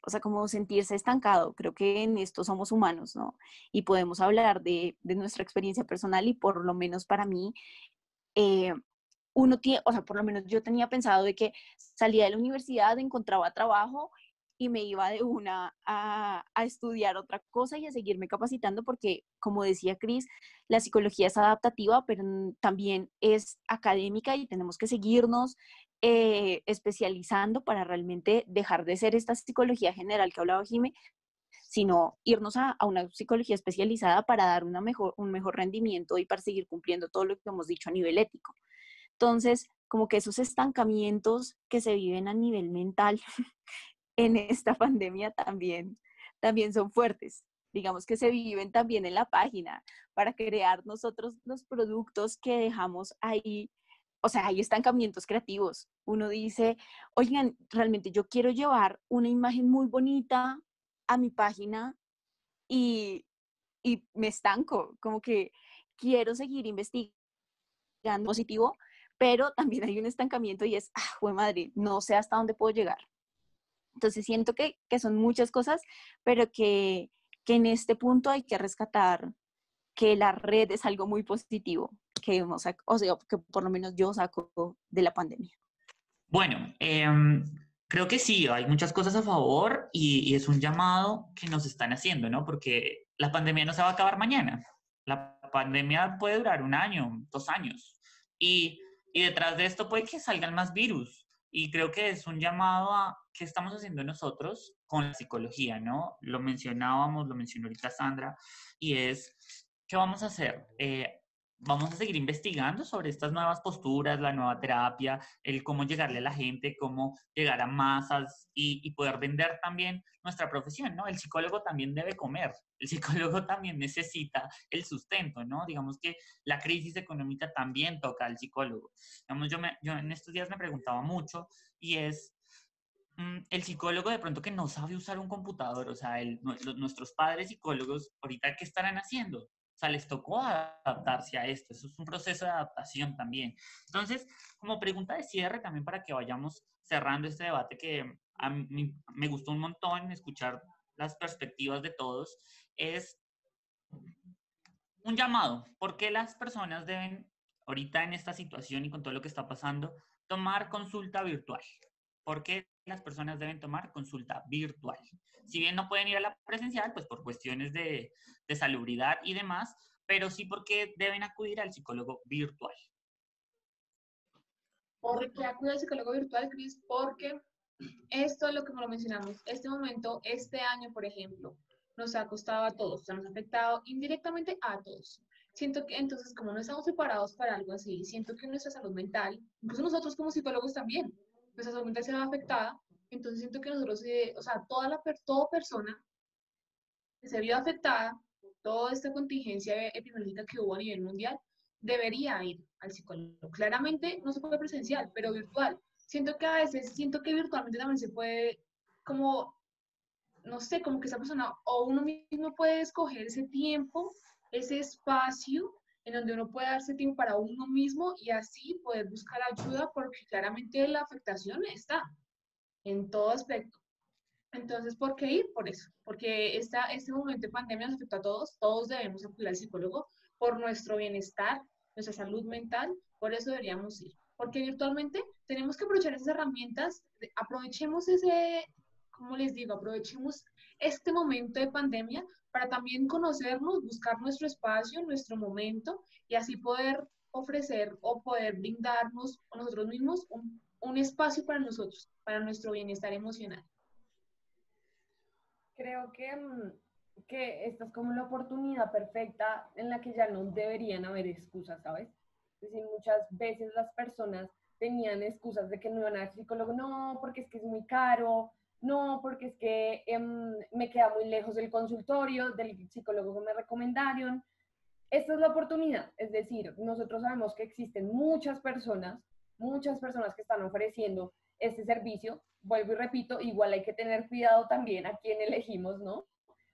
o 0.04 0.10
sea, 0.10 0.20
como 0.20 0.48
sentirse 0.48 0.94
estancado, 0.94 1.52
creo 1.54 1.74
que 1.74 2.02
en 2.02 2.18
esto 2.18 2.42
somos 2.42 2.72
humanos, 2.72 3.14
¿no? 3.14 3.36
Y 3.70 3.82
podemos 3.82 4.20
hablar 4.20 4.62
de, 4.62 4.96
nuestra 5.04 5.42
experiencia 5.42 5.84
personal 5.84 6.26
y 6.26 6.34
por 6.34 6.64
lo 6.64 6.74
menos 6.74 7.04
para 7.04 7.24
mí, 7.24 7.54
eh, 8.34 8.74
uno 9.34 9.60
tiene, 9.60 9.80
o 9.84 9.92
sea, 9.92 10.02
por 10.04 10.16
lo 10.16 10.24
menos 10.24 10.44
yo 10.46 10.62
tenía 10.62 10.88
pensado 10.88 11.24
de 11.24 11.34
que 11.34 11.52
salía 11.76 12.24
de 12.24 12.30
la 12.30 12.38
universidad, 12.38 12.98
encontraba 12.98 13.52
trabajo 13.52 14.10
y 14.62 14.68
me 14.68 14.82
iba 14.84 15.10
de 15.10 15.22
una 15.24 15.74
a, 15.84 16.44
estudiar 16.64 17.16
otra 17.16 17.42
cosa 17.50 17.78
y 17.78 17.86
a 17.86 17.92
seguirme 17.92 18.28
capacitando 18.28 18.84
porque, 18.84 19.24
como 19.40 19.64
decía 19.64 19.96
Cris, 19.96 20.26
la 20.68 20.78
psicología 20.78 21.26
es 21.26 21.36
adaptativa, 21.36 22.04
pero 22.06 22.24
también 22.60 23.10
es 23.20 23.58
académica 23.66 24.36
y 24.36 24.46
tenemos 24.46 24.78
que 24.78 24.86
seguirnos 24.86 25.56
eh, 26.00 26.62
especializando 26.66 27.64
para 27.64 27.82
realmente 27.82 28.44
dejar 28.46 28.84
de 28.84 28.96
ser 28.96 29.16
esta 29.16 29.34
psicología 29.34 29.92
general 29.92 30.32
que 30.32 30.40
hablaba 30.40 30.64
Jime, 30.64 30.94
sino 31.68 32.18
irnos 32.22 32.56
a, 32.56 32.76
una 32.86 33.08
psicología 33.10 33.56
especializada 33.56 34.22
para 34.22 34.44
dar 34.44 34.62
una 34.62 34.80
mejor, 34.80 35.14
un 35.16 35.32
mejor 35.32 35.56
rendimiento 35.56 36.18
y 36.18 36.26
para 36.26 36.40
seguir 36.40 36.68
cumpliendo 36.68 37.08
todo 37.08 37.24
lo 37.24 37.36
que 37.36 37.48
hemos 37.48 37.66
dicho 37.66 37.90
a 37.90 37.92
nivel 37.92 38.18
ético. 38.18 38.54
Entonces, 39.14 39.68
como 39.88 40.08
que 40.08 40.16
esos 40.16 40.38
estancamientos 40.38 41.56
que 41.68 41.80
se 41.80 41.94
viven 41.94 42.26
a 42.26 42.34
nivel 42.34 42.70
mental 42.70 43.20
en 44.16 44.36
esta 44.36 44.74
pandemia 44.78 45.30
también, 45.30 45.98
también 46.40 46.72
son 46.72 46.90
fuertes. 46.90 47.44
Digamos 47.72 48.04
que 48.04 48.16
se 48.16 48.30
viven 48.30 48.70
también 48.70 49.06
en 49.06 49.14
la 49.14 49.24
página 49.24 49.82
para 50.14 50.34
crear 50.34 50.84
nosotros 50.84 51.34
los 51.44 51.64
productos 51.64 52.36
que 52.36 52.58
dejamos 52.58 53.14
ahí. 53.20 53.70
O 54.22 54.28
sea, 54.28 54.46
hay 54.46 54.60
estancamientos 54.60 55.26
creativos. 55.26 55.88
Uno 56.04 56.28
dice, 56.28 56.76
oigan, 57.14 57.56
realmente 57.70 58.12
yo 58.12 58.28
quiero 58.28 58.50
llevar 58.50 59.00
una 59.08 59.28
imagen 59.28 59.70
muy 59.70 59.86
bonita 59.86 60.60
a 61.08 61.16
mi 61.16 61.30
página 61.30 61.96
y, 62.68 63.24
y 63.82 64.04
me 64.14 64.28
estanco, 64.28 64.96
como 65.00 65.20
que 65.20 65.50
quiero 65.96 66.34
seguir 66.34 66.66
investigando 66.66 67.12
positivo, 68.24 68.76
pero 69.18 69.52
también 69.52 69.84
hay 69.84 69.98
un 69.98 70.06
estancamiento 70.06 70.64
y 70.64 70.76
es, 70.76 70.90
ah, 70.94 71.32
madre, 71.32 71.72
no 71.74 72.00
sé 72.00 72.16
hasta 72.16 72.36
dónde 72.36 72.54
puedo 72.54 72.74
llegar. 72.74 72.98
Entonces 73.94 74.24
siento 74.24 74.54
que, 74.54 74.76
son 74.98 75.16
muchas 75.16 75.50
cosas, 75.50 75.80
pero 76.22 76.50
que, 76.50 77.10
en 77.46 77.66
este 77.66 77.96
punto 77.96 78.30
hay 78.30 78.42
que 78.44 78.56
rescatar 78.56 79.32
que 79.94 80.16
la 80.16 80.32
red 80.32 80.70
es 80.70 80.84
algo 80.86 81.06
muy 81.06 81.22
positivo, 81.22 81.90
que, 82.22 82.42
o 82.42 82.58
sea, 82.58 82.74
que 83.28 83.38
por 83.38 83.62
lo 83.62 83.70
menos 83.70 83.94
yo 83.94 84.14
saco 84.14 84.76
de 84.90 85.02
la 85.02 85.12
pandemia. 85.12 85.52
Bueno, 86.28 86.72
em, 86.78 87.44
creo 87.88 88.08
que 88.08 88.18
sí, 88.18 88.46
hay 88.46 88.64
muchas 88.66 88.92
cosas 88.92 89.14
a 89.16 89.22
favor 89.22 89.90
y, 89.92 90.34
es 90.34 90.48
un 90.48 90.60
llamado 90.60 91.30
que 91.36 91.46
nos 91.48 91.66
están 91.66 91.92
haciendo, 91.92 92.30
¿no? 92.30 92.46
Porque 92.46 93.06
la 93.18 93.30
pandemia 93.30 93.66
no 93.66 93.74
se 93.74 93.82
va 93.82 93.88
a 93.88 93.92
acabar 93.92 94.16
mañana. 94.16 94.66
La 95.04 95.38
pandemia 95.52 96.16
puede 96.18 96.38
durar 96.38 96.62
un 96.62 96.72
año, 96.72 97.10
dos 97.30 97.50
años. 97.50 98.00
Y, 98.38 98.80
y 99.12 99.22
detrás 99.22 99.58
de 99.58 99.66
esto 99.66 99.90
puede 99.90 100.04
que 100.04 100.20
salgan 100.20 100.54
más 100.54 100.72
virus. 100.72 101.28
Y 101.50 101.70
creo 101.70 101.90
que 101.90 102.08
es 102.08 102.26
un 102.26 102.40
llamado 102.40 102.94
a 102.94 103.21
qué 103.32 103.44
estamos 103.44 103.74
haciendo 103.74 104.04
nosotros 104.04 104.74
con 104.86 105.08
la 105.08 105.14
psicología, 105.14 105.80
¿no? 105.80 106.16
Lo 106.20 106.40
mencionábamos, 106.40 107.28
lo 107.28 107.34
mencionó 107.34 107.68
ahorita 107.68 107.90
Sandra, 107.90 108.36
y 108.78 108.96
es, 108.96 109.36
¿qué 109.86 109.96
vamos 109.96 110.22
a 110.22 110.26
hacer? 110.26 110.66
Eh, 110.78 111.22
vamos 111.64 111.92
a 111.92 111.96
seguir 111.96 112.16
investigando 112.16 112.84
sobre 112.84 113.08
estas 113.08 113.32
nuevas 113.32 113.60
posturas, 113.60 114.20
la 114.20 114.32
nueva 114.32 114.58
terapia, 114.58 115.20
el 115.44 115.62
cómo 115.62 115.84
llegarle 115.84 116.18
a 116.18 116.22
la 116.22 116.32
gente, 116.32 116.76
cómo 116.76 117.16
llegar 117.34 117.60
a 117.60 117.66
masas 117.66 118.50
y, 118.52 118.90
poder 118.94 119.18
vender 119.18 119.58
también 119.62 120.04
nuestra 120.24 120.50
profesión, 120.50 120.96
¿no? 120.96 121.06
El 121.06 121.18
psicólogo 121.18 121.62
también 121.62 121.94
debe 121.94 122.14
comer, 122.14 122.52
el 122.78 122.88
psicólogo 122.88 123.46
también 123.46 123.78
necesita 123.78 124.48
el 124.70 124.84
sustento, 124.84 125.44
¿no? 125.44 125.64
Digamos 125.66 125.98
que 126.00 126.16
la 126.44 126.58
crisis 126.58 126.96
económica 126.96 127.52
también 127.52 128.00
toca 128.00 128.26
al 128.26 128.38
psicólogo. 128.38 128.90
Digamos, 129.28 129.48
yo, 129.50 129.58
me, 129.58 129.78
yo 129.82 129.92
en 129.92 130.10
estos 130.10 130.34
días 130.34 130.50
me 130.50 130.58
preguntaba 130.58 131.00
mucho 131.02 131.48
y 131.78 131.96
es, 131.96 132.34
el 133.16 133.62
psicólogo 133.62 134.10
de 134.10 134.18
pronto 134.18 134.42
que 134.42 134.50
no 134.50 134.68
sabe 134.68 134.96
usar 134.96 135.18
un 135.18 135.28
computador, 135.28 135.88
o 135.88 135.94
sea, 135.94 136.16
nuestros 136.76 137.12
padres 137.12 137.48
psicólogos, 137.48 138.10
ahorita, 138.22 138.56
¿qué 138.56 138.64
estarán 138.64 138.96
haciendo? 138.96 139.38
O 139.40 139.78
sea, 139.78 139.88
les 139.88 140.06
tocó 140.06 140.40
adaptarse 140.40 141.38
a 141.38 141.46
esto. 141.46 141.74
Eso 141.74 141.86
es 141.86 141.98
un 141.98 142.04
proceso 142.04 142.44
de 142.44 142.52
adaptación 142.52 143.16
también. 143.16 143.54
Entonces, 143.86 144.26
como 144.58 144.78
pregunta 144.78 145.14
de 145.14 145.24
cierre 145.24 145.58
también 145.60 145.84
para 145.84 146.02
que 146.02 146.12
vayamos 146.12 146.64
cerrando 146.82 147.28
este 147.28 147.44
debate 147.44 147.76
que 147.76 148.18
a 148.36 148.50
mí 148.50 148.94
me 149.14 149.28
gustó 149.28 149.52
un 149.52 149.60
montón 149.60 150.10
escuchar 150.10 150.62
las 150.96 151.16
perspectivas 151.16 151.82
de 151.82 151.90
todos, 151.90 152.38
es 152.76 153.20
un 155.04 155.16
llamado. 155.16 155.66
¿Por 155.78 155.96
qué 155.96 156.10
las 156.10 156.34
personas 156.36 156.86
deben, 156.86 157.30
ahorita 157.66 158.04
en 158.04 158.14
esta 158.14 158.32
situación 158.32 158.84
y 158.84 158.90
con 158.90 159.02
todo 159.02 159.14
lo 159.14 159.20
que 159.20 159.28
está 159.28 159.46
pasando, 159.46 159.94
tomar 160.26 160.68
consulta 160.68 161.22
virtual? 161.22 161.62
¿Por 162.24 162.42
qué 162.42 162.68
las 162.84 163.02
personas 163.02 163.38
deben 163.38 163.60
tomar 163.60 163.92
consulta 163.92 164.44
virtual? 164.48 164.98
Si 165.46 165.58
bien 165.58 165.74
no 165.74 165.88
pueden 165.88 166.08
ir 166.08 166.16
a 166.16 166.20
la 166.20 166.38
presencial, 166.46 166.92
pues 166.92 167.06
por 167.06 167.22
cuestiones 167.22 167.72
de, 167.72 168.12
de 168.46 168.56
salubridad 168.56 169.16
y 169.24 169.34
demás, 169.34 169.74
pero 170.06 170.30
sí 170.30 170.44
porque 170.44 170.94
deben 170.96 171.22
acudir 171.22 171.60
al 171.60 171.72
psicólogo 171.72 172.22
virtual. 172.26 172.74
¿Por 175.00 175.32
qué 175.32 175.44
acudir 175.44 175.72
al 175.72 175.80
psicólogo 175.80 176.12
virtual, 176.12 176.48
Cris? 176.48 176.80
Porque 176.86 177.40
esto 178.10 178.48
es 178.48 178.54
lo 178.54 178.64
que 178.64 178.72
lo 178.72 178.88
mencionamos. 178.88 179.42
Este 179.46 179.68
momento, 179.68 180.20
este 180.22 180.60
año, 180.60 180.92
por 180.92 181.04
ejemplo, 181.04 181.56
nos 181.96 182.14
ha 182.14 182.26
costado 182.28 182.64
a 182.64 182.70
todos, 182.70 183.08
nos 183.08 183.26
ha 183.26 183.28
afectado 183.28 183.82
indirectamente 183.84 184.58
a 184.62 184.80
todos. 184.82 185.20
Siento 185.54 185.86
que 185.86 185.96
entonces, 185.96 186.34
como 186.34 186.52
no 186.52 186.60
estamos 186.60 186.84
preparados 186.84 187.34
para 187.34 187.56
algo 187.56 187.72
así, 187.72 188.04
siento 188.04 188.36
que 188.36 188.46
nuestra 188.46 188.70
salud 188.70 188.92
mental, 188.92 189.38
incluso 189.60 189.82
nosotros 189.82 190.16
como 190.16 190.30
psicólogos 190.30 190.72
también, 190.72 191.12
nuestra 191.54 191.72
salud 191.72 191.86
mental 191.86 192.04
se 192.04 192.12
ve 192.12 192.18
afectada, 192.18 192.80
entonces 193.10 193.40
siento 193.40 193.60
que 193.60 193.70
nosotros, 193.70 194.02
eh, 194.04 194.34
o 194.36 194.42
sea, 194.42 194.64
toda 194.68 194.88
la 194.88 195.02
toda 195.24 195.50
persona 195.50 196.02
que 197.20 197.28
se 197.28 197.40
vio 197.40 197.56
afectada 197.56 198.20
toda 198.62 198.92
esta 198.92 199.12
contingencia 199.12 199.88
epidemiológica 199.88 200.46
que 200.46 200.60
hubo 200.60 200.74
a 200.74 200.78
nivel 200.78 201.02
mundial, 201.02 201.38
debería 201.80 202.42
ir 202.44 202.64
al 202.80 202.92
psicólogo. 202.92 203.50
Claramente 203.50 204.20
no 204.24 204.32
se 204.32 204.40
puede 204.40 204.58
presencial, 204.58 205.10
pero 205.14 205.32
virtual. 205.32 205.78
Siento 205.96 206.36
que 206.38 206.46
a 206.46 206.54
veces, 206.54 206.94
siento 206.94 207.22
que 207.22 207.34
virtualmente 207.34 207.78
también 207.78 207.98
se 207.98 208.08
puede, 208.08 208.60
como, 209.04 209.54
no 210.44 210.60
sé, 210.60 210.80
como 210.80 211.00
que 211.00 211.08
esa 211.08 211.18
persona 211.18 211.52
o 211.64 211.84
uno 211.84 212.02
mismo 212.02 212.54
puede 212.54 212.80
escoger 212.80 213.26
ese 213.26 213.44
tiempo, 213.44 214.14
ese 214.52 214.78
espacio 214.78 215.81
en 216.04 216.14
donde 216.14 216.32
uno 216.32 216.50
puede 216.50 216.68
darse 216.68 216.94
tiempo 216.94 217.16
para 217.16 217.36
uno 217.36 217.66
mismo 217.66 218.14
y 218.20 218.30
así 218.30 218.80
poder 218.82 219.08
buscar 219.08 219.40
ayuda 219.50 219.90
porque 219.94 220.26
claramente 220.26 220.86
la 220.88 221.00
afectación 221.00 221.64
está 221.66 222.02
en 222.84 223.10
todo 223.10 223.30
aspecto. 223.30 223.78
Entonces, 224.52 224.96
¿por 224.96 225.16
qué 225.16 225.26
ir? 225.32 225.46
Por 225.54 225.68
eso, 225.68 225.90
porque 226.04 226.56
esta, 226.56 226.84
este 226.92 227.12
momento 227.12 227.46
de 227.46 227.52
pandemia 227.52 227.86
nos 227.86 227.96
afecta 227.96 228.16
a 228.16 228.22
todos, 228.22 228.58
todos 228.58 228.88
debemos 228.88 229.24
acudir 229.24 229.48
al 229.48 229.56
psicólogo 229.56 230.08
por 230.36 230.60
nuestro 230.60 230.96
bienestar, 230.96 231.62
nuestra 231.96 232.12
salud 232.12 232.44
mental, 232.44 232.94
por 233.18 233.32
eso 233.32 233.50
deberíamos 233.50 234.00
ir. 234.02 234.12
Porque 234.36 234.60
virtualmente 234.60 235.22
tenemos 235.46 235.76
que 235.76 235.84
aprovechar 235.84 236.12
esas 236.14 236.28
herramientas, 236.28 237.02
aprovechemos 237.36 238.08
ese, 238.08 238.66
como 239.10 239.36
les 239.36 239.54
digo, 239.54 239.74
aprovechemos 239.74 240.44
este 240.82 241.12
momento 241.12 241.60
de 241.60 241.70
pandemia 241.70 242.24
para 242.50 242.68
también 242.68 243.06
conocernos, 243.06 243.82
buscar 243.82 244.20
nuestro 244.20 244.46
espacio, 244.46 245.02
nuestro 245.02 245.36
momento 245.36 246.04
y 246.28 246.34
así 246.34 246.56
poder 246.56 247.08
ofrecer 247.30 247.96
o 248.02 248.22
poder 248.22 248.56
brindarnos 248.56 249.40
a 249.52 249.58
nosotros 249.58 249.86
mismos 249.86 250.26
un, 250.28 250.60
un 250.80 250.98
espacio 250.98 251.46
para 251.46 251.60
nosotros, 251.60 252.10
para 252.24 252.40
nuestro 252.40 252.72
bienestar 252.72 253.12
emocional. 253.12 253.64
Creo 255.76 256.12
que, 256.12 256.36
mm, 256.36 256.72
que 257.26 257.66
esta 257.66 257.86
es 257.86 257.92
como 257.92 258.12
la 258.12 258.24
oportunidad 258.24 258.92
perfecta 258.92 259.70
en 259.76 259.88
la 259.88 260.00
que 260.00 260.12
ya 260.12 260.28
no 260.28 260.44
deberían 260.44 261.04
haber 261.04 261.26
excusas, 261.26 261.82
¿sabes? 261.82 262.08
Es 262.60 262.70
decir, 262.70 262.84
muchas 262.94 263.26
veces 263.30 263.72
las 263.74 263.92
personas 263.94 264.50
tenían 264.78 265.22
excusas 265.22 265.70
de 265.70 265.80
que 265.80 265.88
no 265.88 266.00
iban 266.00 266.16
a 266.16 266.20
ver 266.20 266.32
psicólogo, 266.32 266.72
no, 266.72 267.18
porque 267.20 267.42
es 267.42 267.48
que 267.48 267.58
es 267.58 267.64
muy 267.64 267.86
caro, 267.86 268.52
no, 268.82 269.20
porque 269.22 269.46
es 269.46 269.56
que 269.56 270.02
em, 270.06 270.56
me 270.72 270.90
queda 270.90 271.14
muy 271.14 271.24
lejos 271.24 271.54
del 271.54 271.70
consultorio, 271.70 272.50
del 272.50 272.88
psicólogo 272.90 273.38
que 273.38 273.46
me 273.46 273.54
recomendaron. 273.54 274.42
Esta 275.08 275.34
es 275.34 275.38
la 275.38 275.48
oportunidad, 275.48 276.10
es 276.16 276.32
decir, 276.32 276.74
nosotros 276.78 277.22
sabemos 277.22 277.54
que 277.54 277.62
existen 277.62 278.12
muchas 278.12 278.60
personas, 278.60 279.22
muchas 279.56 279.98
personas 279.98 280.34
que 280.34 280.42
están 280.42 280.62
ofreciendo 280.62 281.32
este 281.60 281.84
servicio. 281.84 282.42
Vuelvo 282.62 282.92
y 282.92 282.96
repito, 282.96 283.40
igual 283.40 283.72
hay 283.72 283.82
que 283.84 283.92
tener 283.92 284.28
cuidado 284.28 284.66
también 284.68 285.06
a 285.06 285.16
quién 285.18 285.40
elegimos, 285.40 286.00
¿no? 286.00 286.26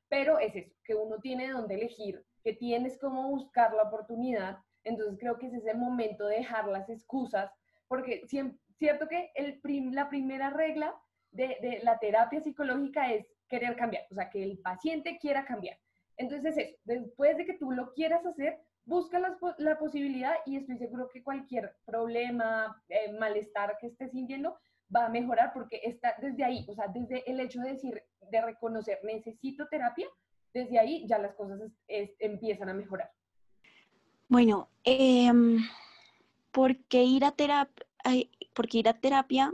Pero 0.08 0.38
es 0.38 0.56
eso, 0.56 0.74
que 0.84 0.94
uno 0.94 1.18
tiene 1.18 1.50
donde 1.50 1.74
elegir, 1.74 2.24
que 2.42 2.54
tienes 2.54 2.96
cómo 2.98 3.28
buscar 3.28 3.74
la 3.74 3.82
oportunidad. 3.82 4.58
Entonces 4.82 5.18
creo 5.20 5.36
que 5.38 5.48
es 5.48 5.54
ese 5.54 5.74
momento 5.74 6.26
de 6.26 6.36
dejar 6.36 6.68
las 6.68 6.88
excusas, 6.88 7.50
porque 7.86 8.26
cierto 8.26 9.08
que 9.08 9.30
el 9.34 9.60
la 9.92 10.08
primera 10.08 10.48
regla 10.48 10.94
de, 11.32 11.80
la 11.82 11.98
terapia 11.98 12.40
psicológica 12.40 13.12
es 13.12 13.26
querer 13.48 13.76
cambiar, 13.76 14.04
o 14.10 14.14
sea, 14.14 14.30
que 14.30 14.42
el 14.42 14.58
paciente 14.58 15.18
quiera 15.20 15.44
cambiar. 15.44 15.78
Entonces, 16.16 16.56
eso, 16.56 16.76
después 16.84 17.36
de 17.36 17.46
que 17.46 17.54
tú 17.54 17.70
lo 17.70 17.92
quieras 17.92 18.24
hacer, 18.26 18.58
busca 18.84 19.18
la, 19.18 19.78
posibilidad 19.78 20.34
y 20.46 20.56
estoy 20.56 20.78
seguro 20.78 21.08
que 21.12 21.22
cualquier 21.22 21.76
problema, 21.84 22.82
eh, 22.88 23.12
malestar 23.12 23.76
que 23.80 23.88
estés 23.88 24.10
sintiendo 24.10 24.58
va 24.94 25.06
a 25.06 25.10
mejorar 25.10 25.52
porque 25.52 25.80
está 25.84 26.14
desde 26.20 26.42
ahí, 26.42 26.66
o 26.68 26.74
sea, 26.74 26.88
desde 26.88 27.30
el 27.30 27.38
hecho 27.40 27.60
de 27.60 27.74
decir, 27.74 28.02
de 28.30 28.40
reconocer, 28.40 28.98
necesito 29.04 29.68
terapia, 29.68 30.08
desde 30.54 30.78
ahí 30.78 31.06
ya 31.06 31.18
las 31.18 31.34
cosas 31.34 31.60
empiezan 31.86 32.70
a 32.70 32.74
mejorar. 32.74 33.10
Bueno, 34.28 34.68
em, 34.84 35.58
¿por 36.50 36.76
qué 36.84 37.04
ir 37.04 37.24
a 37.24 37.32
terapia? 37.32 37.86
Porque 38.54 38.78
ir 38.78 38.88
a 38.88 38.94
terapia 38.94 39.52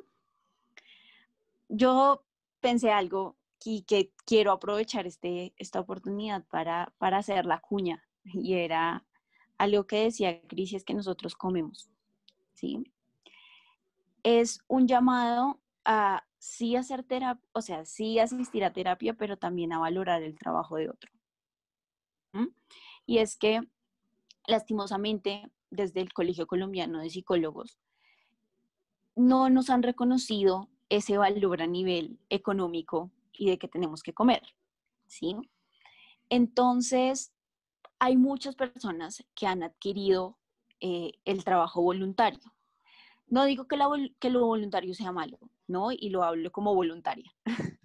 yo 1.68 2.24
pensé 2.60 2.90
algo 2.90 3.36
y 3.64 3.82
que 3.82 4.12
quiero 4.26 4.52
aprovechar 4.52 5.06
este, 5.06 5.54
esta 5.56 5.80
oportunidad 5.80 6.44
para, 6.46 6.92
para 6.98 7.18
hacer 7.18 7.46
la 7.46 7.60
cuña 7.60 8.04
y 8.24 8.54
era 8.54 9.04
algo 9.58 9.86
que 9.86 10.04
decía 10.04 10.40
Cris 10.42 10.74
es 10.74 10.84
que 10.84 10.94
nosotros 10.94 11.34
comemos, 11.34 11.90
¿sí? 12.54 12.92
Es 14.22 14.60
un 14.68 14.88
llamado 14.88 15.60
a 15.84 16.24
sí 16.38 16.76
hacer 16.76 17.04
terapia, 17.04 17.46
o 17.52 17.60
sea, 17.60 17.84
sí 17.84 18.18
asistir 18.18 18.64
a 18.64 18.72
terapia, 18.72 19.14
pero 19.14 19.36
también 19.36 19.72
a 19.72 19.78
valorar 19.78 20.22
el 20.22 20.38
trabajo 20.38 20.76
de 20.76 20.90
otro. 20.90 21.10
Y 23.06 23.18
es 23.18 23.36
que, 23.36 23.60
lastimosamente, 24.46 25.50
desde 25.70 26.00
el 26.00 26.12
Colegio 26.12 26.46
Colombiano 26.46 27.00
de 27.00 27.10
Psicólogos, 27.10 27.78
no 29.14 29.50
nos 29.50 29.70
han 29.70 29.82
reconocido 29.82 30.68
ese 30.88 31.18
valor 31.18 31.62
a 31.62 31.66
nivel 31.66 32.18
económico 32.28 33.10
y 33.32 33.50
de 33.50 33.58
que 33.58 33.68
tenemos 33.68 34.02
que 34.02 34.14
comer, 34.14 34.42
¿sí? 35.06 35.36
Entonces, 36.28 37.32
hay 37.98 38.16
muchas 38.16 38.54
personas 38.54 39.24
que 39.34 39.46
han 39.46 39.62
adquirido 39.62 40.38
eh, 40.80 41.12
el 41.24 41.44
trabajo 41.44 41.82
voluntario. 41.82 42.54
No 43.26 43.44
digo 43.44 43.66
que, 43.66 43.78
que 44.18 44.30
lo 44.30 44.46
voluntario 44.46 44.94
sea 44.94 45.12
malo, 45.12 45.38
¿no? 45.66 45.90
Y 45.92 46.10
lo 46.10 46.24
hablo 46.24 46.52
como 46.52 46.74
voluntaria, 46.74 47.34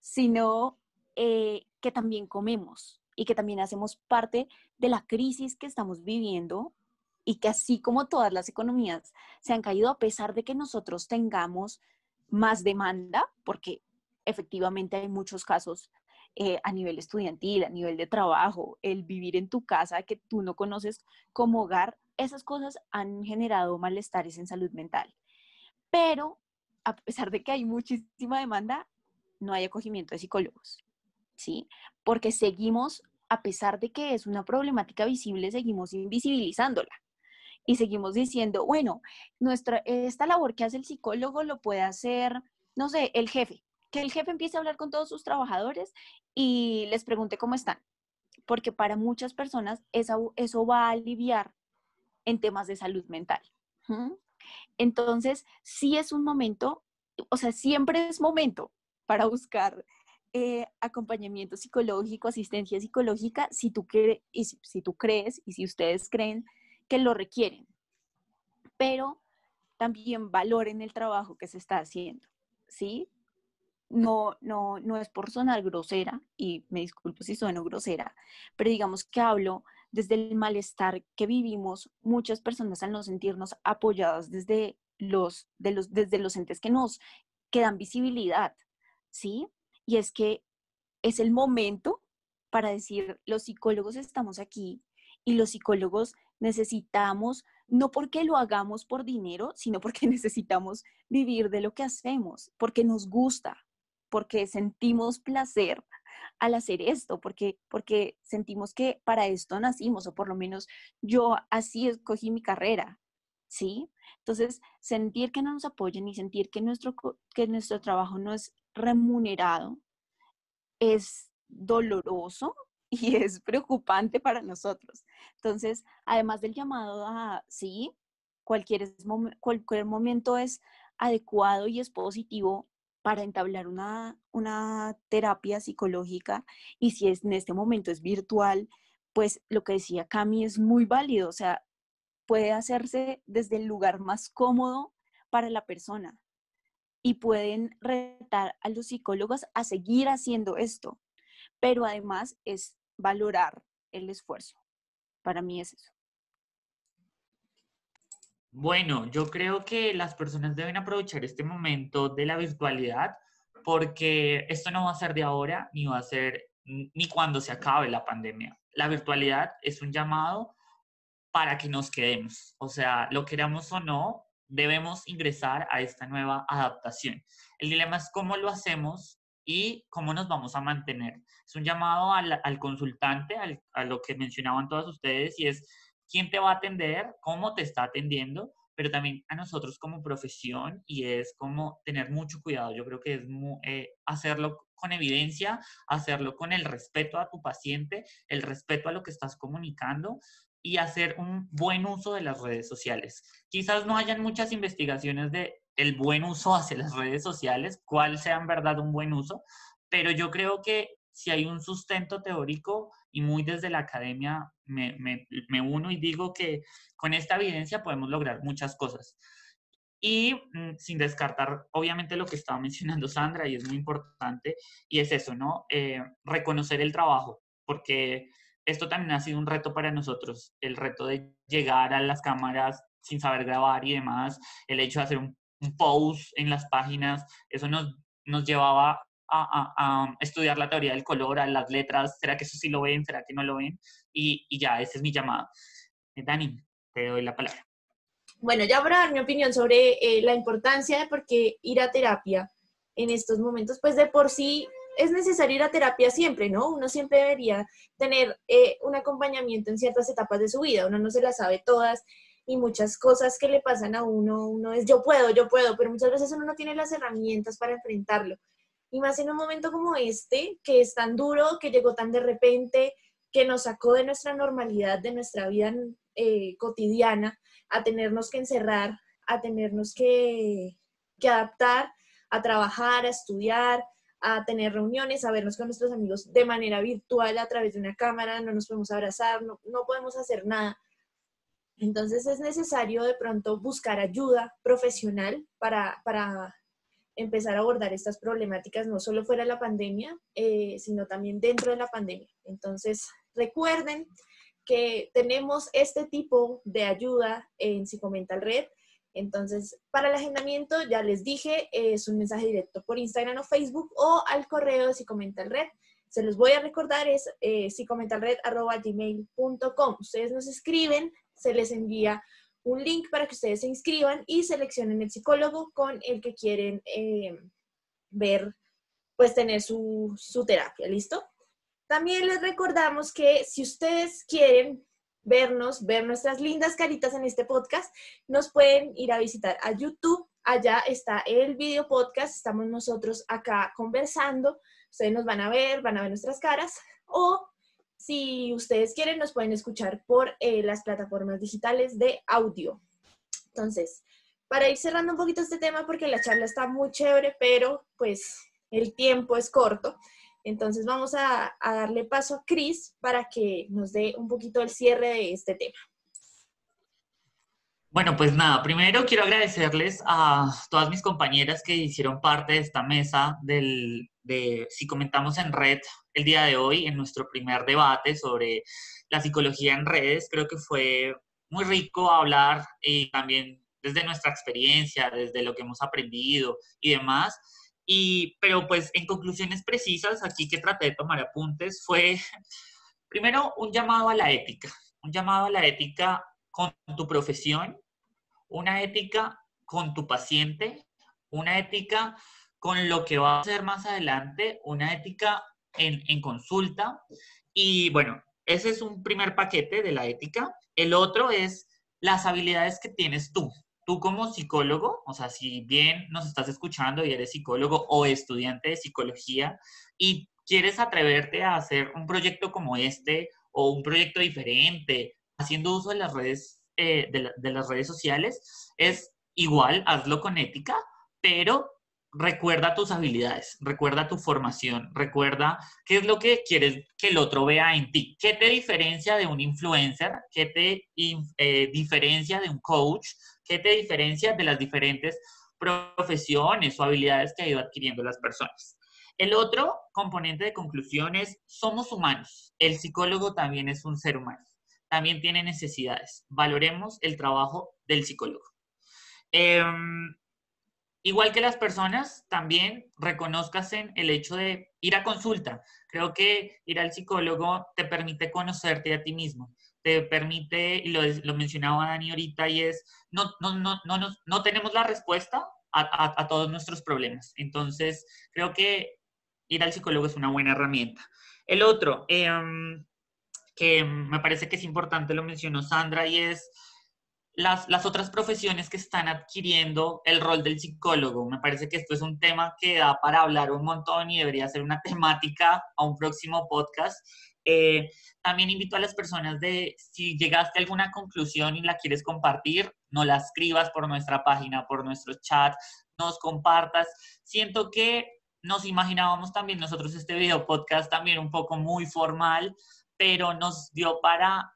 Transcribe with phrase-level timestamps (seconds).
[0.00, 0.78] sino
[1.16, 6.72] eh, que también comemos y que también hacemos parte de la crisis que estamos viviendo
[7.24, 11.06] y que así como todas las economías se han caído a pesar de que nosotros
[11.06, 11.80] tengamos
[12.30, 13.82] más demanda, porque
[14.24, 15.90] efectivamente hay muchos casos
[16.36, 20.42] eh, a nivel estudiantil, a nivel de trabajo, el vivir en tu casa que tú
[20.42, 25.14] no conoces como hogar, esas cosas han generado malestares en salud mental.
[25.90, 26.38] Pero
[26.84, 28.88] a pesar de que hay muchísima demanda,
[29.40, 30.78] no hay acogimiento de psicólogos,
[31.34, 31.68] ¿sí?
[32.04, 36.99] Porque seguimos, a pesar de que es una problemática visible, seguimos invisibilizándola
[37.70, 39.00] y seguimos diciendo, bueno,
[39.38, 42.42] nuestra, esta labor que hace el psicólogo lo puede hacer,
[42.74, 45.94] no sé, el jefe, que el jefe empiece a hablar con todos sus trabajadores
[46.34, 47.78] y les pregunte cómo están,
[48.44, 51.54] porque para muchas personas eso, va a aliviar
[52.24, 53.40] en temas de salud mental.
[54.76, 56.82] Entonces, sí es un momento,
[57.28, 58.72] o sea, siempre es momento
[59.06, 59.86] para buscar
[60.32, 63.86] eh, acompañamiento psicológico, asistencia psicológica, si tú,
[64.32, 66.44] y si tú crees y si ustedes creen
[66.90, 67.68] que lo requieren,
[68.76, 69.22] pero
[69.76, 72.26] también valoren el trabajo que se está haciendo,
[72.66, 73.08] ¿sí?
[73.88, 78.16] No, no, no es por sonar grosera, y me disculpo si sueno grosera,
[78.56, 84.28] pero digamos que hablo desde el malestar que vivimos muchas personas al no sentirnos apoyadas
[84.28, 86.98] desde los, de los, desde los entes que nos
[87.50, 88.56] que dan visibilidad,
[89.10, 89.46] ¿sí?
[89.86, 90.44] Y es que
[91.02, 92.02] es el momento
[92.50, 94.82] para decir, los psicólogos estamos aquí
[95.24, 101.60] y los psicólogos necesitamos, no porque lo hagamos por dinero, sino porque necesitamos vivir de
[101.60, 103.56] lo que hacemos, porque nos gusta,
[104.08, 105.84] porque sentimos placer
[106.38, 110.66] al hacer esto, porque, porque sentimos que para esto nacimos, o por lo menos
[111.00, 112.98] yo así escogí mi carrera,
[113.46, 113.90] ¿sí?
[114.18, 116.94] Entonces, sentir que no nos apoyan y sentir que nuestro,
[117.34, 119.78] que nuestro trabajo no es remunerado
[120.80, 122.54] es doloroso,
[122.90, 125.04] y es preocupante para nosotros.
[125.36, 127.92] Entonces, además del llamado a sí,
[128.44, 128.94] cualquier,
[129.38, 130.60] cualquier momento es
[130.98, 132.68] adecuado y es positivo
[133.02, 136.44] para entablar una, una terapia psicológica
[136.78, 138.68] y si es, en este momento es virtual,
[139.12, 141.64] pues lo que decía Cami es muy válido, o sea,
[142.26, 144.92] puede hacerse desde el lugar más cómodo
[145.30, 146.18] para la persona
[147.02, 151.00] y pueden retar a los psicólogos a seguir haciendo esto,
[151.60, 154.56] pero además es valorar el esfuerzo.
[155.22, 155.90] Para mí es eso.
[158.52, 163.16] Bueno, yo creo que las personas deben aprovechar este momento de la virtualidad
[163.64, 167.52] porque esto no va a ser de ahora ni va a ser ni cuando se
[167.52, 168.58] acabe la pandemia.
[168.74, 170.56] La virtualidad es un llamado
[171.30, 172.54] para que nos quedemos.
[172.58, 177.24] O sea, lo queramos o no, debemos ingresar a esta nueva adaptación.
[177.58, 181.20] El dilema es cómo lo hacemos y cómo nos vamos a mantener.
[181.46, 183.36] Es un llamado al, consultante,
[183.72, 185.66] a lo que mencionaban todas ustedes, y es
[186.08, 190.82] quién te va a atender, cómo te está atendiendo, pero también a nosotros como profesión
[190.86, 192.74] y es como tener mucho cuidado.
[192.74, 193.22] Yo creo que es
[193.64, 199.02] eh, hacerlo con evidencia, hacerlo con el respeto a tu paciente, el respeto a lo
[199.02, 200.18] que estás comunicando
[200.62, 203.22] y hacer un buen uso de las redes sociales.
[203.48, 208.36] Quizás no hayan muchas investigaciones de el buen uso hacia las redes sociales, cuál sea
[208.36, 209.44] en verdad un buen uso,
[209.88, 214.96] pero yo creo que si hay un sustento teórico y muy desde la academia me,
[214.98, 216.62] me, uno y digo que
[216.96, 219.16] con esta evidencia podemos lograr muchas cosas.
[220.00, 224.56] Y mm, sin descartar, obviamente, lo que estaba mencionando Sandra, y es muy importante,
[224.88, 225.66] y es eso, ¿no?
[225.68, 228.30] Eh, reconocer el trabajo, porque
[228.64, 232.82] esto también ha sido un reto para nosotros, el reto de llegar a las cámaras
[233.02, 237.24] sin saber grabar y demás, el hecho de hacer un, un post en las páginas,
[237.48, 237.94] eso nos,
[238.24, 242.68] nos llevaba a, estudiar la teoría del color, a las letras, ¿será que eso sí
[242.68, 243.04] lo ven?
[243.04, 243.78] ¿Será que no lo ven?
[244.12, 245.48] Y, y ya, ese es mi llamado.
[246.16, 246.56] Eh, Dani,
[246.92, 247.64] te doy la palabra.
[248.38, 251.90] Bueno, ya para dar mi opinión sobre eh, la importancia de por qué ir a
[251.90, 252.50] terapia
[252.96, 256.68] en estos momentos, pues de por sí es necesario ir a terapia siempre, ¿no?
[256.68, 261.10] Uno siempre debería tener eh, un acompañamiento en ciertas etapas de su vida, uno no
[261.10, 262.02] se las sabe todas
[262.50, 265.88] y muchas cosas que le pasan a uno, uno es yo puedo, yo puedo, pero
[265.88, 268.34] muchas veces uno no tiene las herramientas para enfrentarlo.
[268.90, 272.18] Y más en un momento como este, que es tan duro, que llegó tan de
[272.18, 272.94] repente,
[273.30, 275.72] que nos sacó de nuestra normalidad, de nuestra vida
[276.16, 280.76] eh, cotidiana, a tenernos que encerrar, a tenernos que,
[281.20, 281.92] que adaptar,
[282.30, 283.84] a trabajar, a estudiar,
[284.20, 287.94] a tener reuniones, a vernos con nuestros amigos de manera virtual a través de una
[287.94, 290.76] cámara, no nos podemos abrazar, no, no podemos hacer nada.
[291.80, 296.54] Entonces es necesario de pronto buscar ayuda profesional para, para
[297.16, 301.72] empezar a abordar estas problemáticas, no solo fuera de la pandemia, eh, sino también dentro
[301.72, 302.28] de la pandemia.
[302.44, 304.06] Entonces, recuerden
[304.66, 308.66] que tenemos este tipo de ayuda en Psicomental Red.
[309.14, 313.90] Entonces, para el agendamiento, ya les dije, es un mensaje directo por Instagram o Facebook
[313.96, 315.68] o al correo de Psicomental Red.
[316.10, 319.96] Se los voy a recordar, es eh, psicomentalred.gmail.com.
[319.98, 321.10] Ustedes nos escriben,
[321.40, 322.22] se les envía
[322.62, 326.82] un link para que ustedes se inscriban y seleccionen el psicólogo con el que quieren
[326.84, 327.38] eh,
[328.10, 328.54] ver,
[329.16, 331.24] pues tener su, su terapia, ¿listo?
[331.88, 334.86] También les recordamos que si ustedes quieren
[335.22, 337.94] vernos, ver nuestras lindas caritas en este podcast,
[338.28, 340.28] nos pueden ir a visitar a YouTube.
[340.44, 344.60] Allá está el video podcast, estamos nosotros acá conversando.
[344.90, 346.78] Ustedes nos van a ver, van a ver nuestras caras.
[347.06, 347.49] O
[348.00, 352.80] si ustedes quieren, nos pueden escuchar por eh, las plataformas digitales de audio.
[353.48, 354.02] Entonces,
[354.48, 358.40] para ir cerrando un poquito este tema, porque la charla está muy chévere, pero pues
[358.70, 359.98] el tiempo es corto.
[360.44, 364.70] Entonces vamos a, a darle paso a Cris para que nos dé un poquito el
[364.70, 365.78] cierre de este tema.
[367.90, 372.82] Bueno, pues nada, primero quiero agradecerles a todas mis compañeras que hicieron parte de esta
[372.82, 375.80] mesa del, de Si comentamos en red
[376.20, 378.62] el día de hoy, en nuestro primer debate sobre
[379.08, 380.28] la psicología en redes.
[380.30, 381.14] Creo que fue
[381.48, 387.38] muy rico hablar y también desde nuestra experiencia, desde lo que hemos aprendido y demás.
[387.86, 392.20] Y, pero pues en conclusiones precisas, aquí que traté de tomar apuntes, fue
[393.08, 394.70] primero un llamado a la ética,
[395.02, 397.78] un llamado a la ética con tu profesión,
[398.48, 400.84] una ética con tu paciente,
[401.30, 402.14] una ética
[402.58, 405.42] con lo que va a ser más adelante, una ética
[405.76, 407.02] en, consulta.
[407.52, 410.54] Y bueno, ese es un primer paquete de la ética.
[410.76, 411.68] El otro es
[412.00, 413.52] las habilidades que tienes tú.
[413.86, 418.70] Tú como psicólogo, o sea, si bien nos estás escuchando y eres psicólogo o estudiante
[418.70, 419.58] de psicología
[419.98, 425.90] y quieres atreverte a hacer un proyecto como este o un proyecto diferente, haciendo uso
[425.90, 430.76] de las redes, eh, de las redes sociales, es igual, hazlo con ética,
[431.20, 431.70] pero
[432.12, 437.44] recuerda tus habilidades, recuerda tu formación, recuerda qué es lo que quieres que el otro
[437.44, 442.58] vea en ti, qué te diferencia de un influencer, qué te eh, diferencia de un
[442.58, 443.06] coach,
[443.44, 445.18] qué te diferencia de las diferentes
[445.58, 448.76] profesiones o habilidades que ha ido adquiriendo las personas.
[449.18, 454.44] El otro componente de conclusión es, somos humanos, el psicólogo también es un ser humano,
[454.88, 458.44] también tiene necesidades, valoremos el trabajo del psicólogo.
[459.32, 460.14] Em,
[461.02, 465.62] igual que las personas, también reconozcas el hecho de ir a consulta.
[465.88, 471.34] Creo que ir al psicólogo te permite conocerte a ti mismo, te permite, lo, lo
[471.34, 476.50] mencionaba Dani ahorita, y es, no, no, no, no, no tenemos la respuesta a, todos
[476.50, 477.32] nuestros problemas.
[477.36, 478.98] Entonces, creo que
[479.48, 481.02] ir al psicólogo es una buena herramienta.
[481.46, 482.84] El otro, em,
[483.56, 486.50] que me parece que es importante, lo mencionó Sandra, y es
[487.34, 491.28] las, otras profesiones que están adquiriendo el rol del psicólogo.
[491.28, 494.48] Me parece que esto es un tema que da para hablar un montón y debería
[494.48, 496.98] ser una temática a un próximo podcast.
[497.44, 497.90] Eh,
[498.22, 502.70] también invito a las personas de, si llegaste a alguna conclusión y la quieres compartir,
[502.90, 505.54] no la escribas por nuestra página, por nuestro chat,
[505.98, 506.86] nos compartas.
[507.22, 508.06] Siento que
[508.42, 512.54] nos imaginábamos también nosotros este video podcast también un poco muy formal,
[512.96, 514.52] pero nos dio para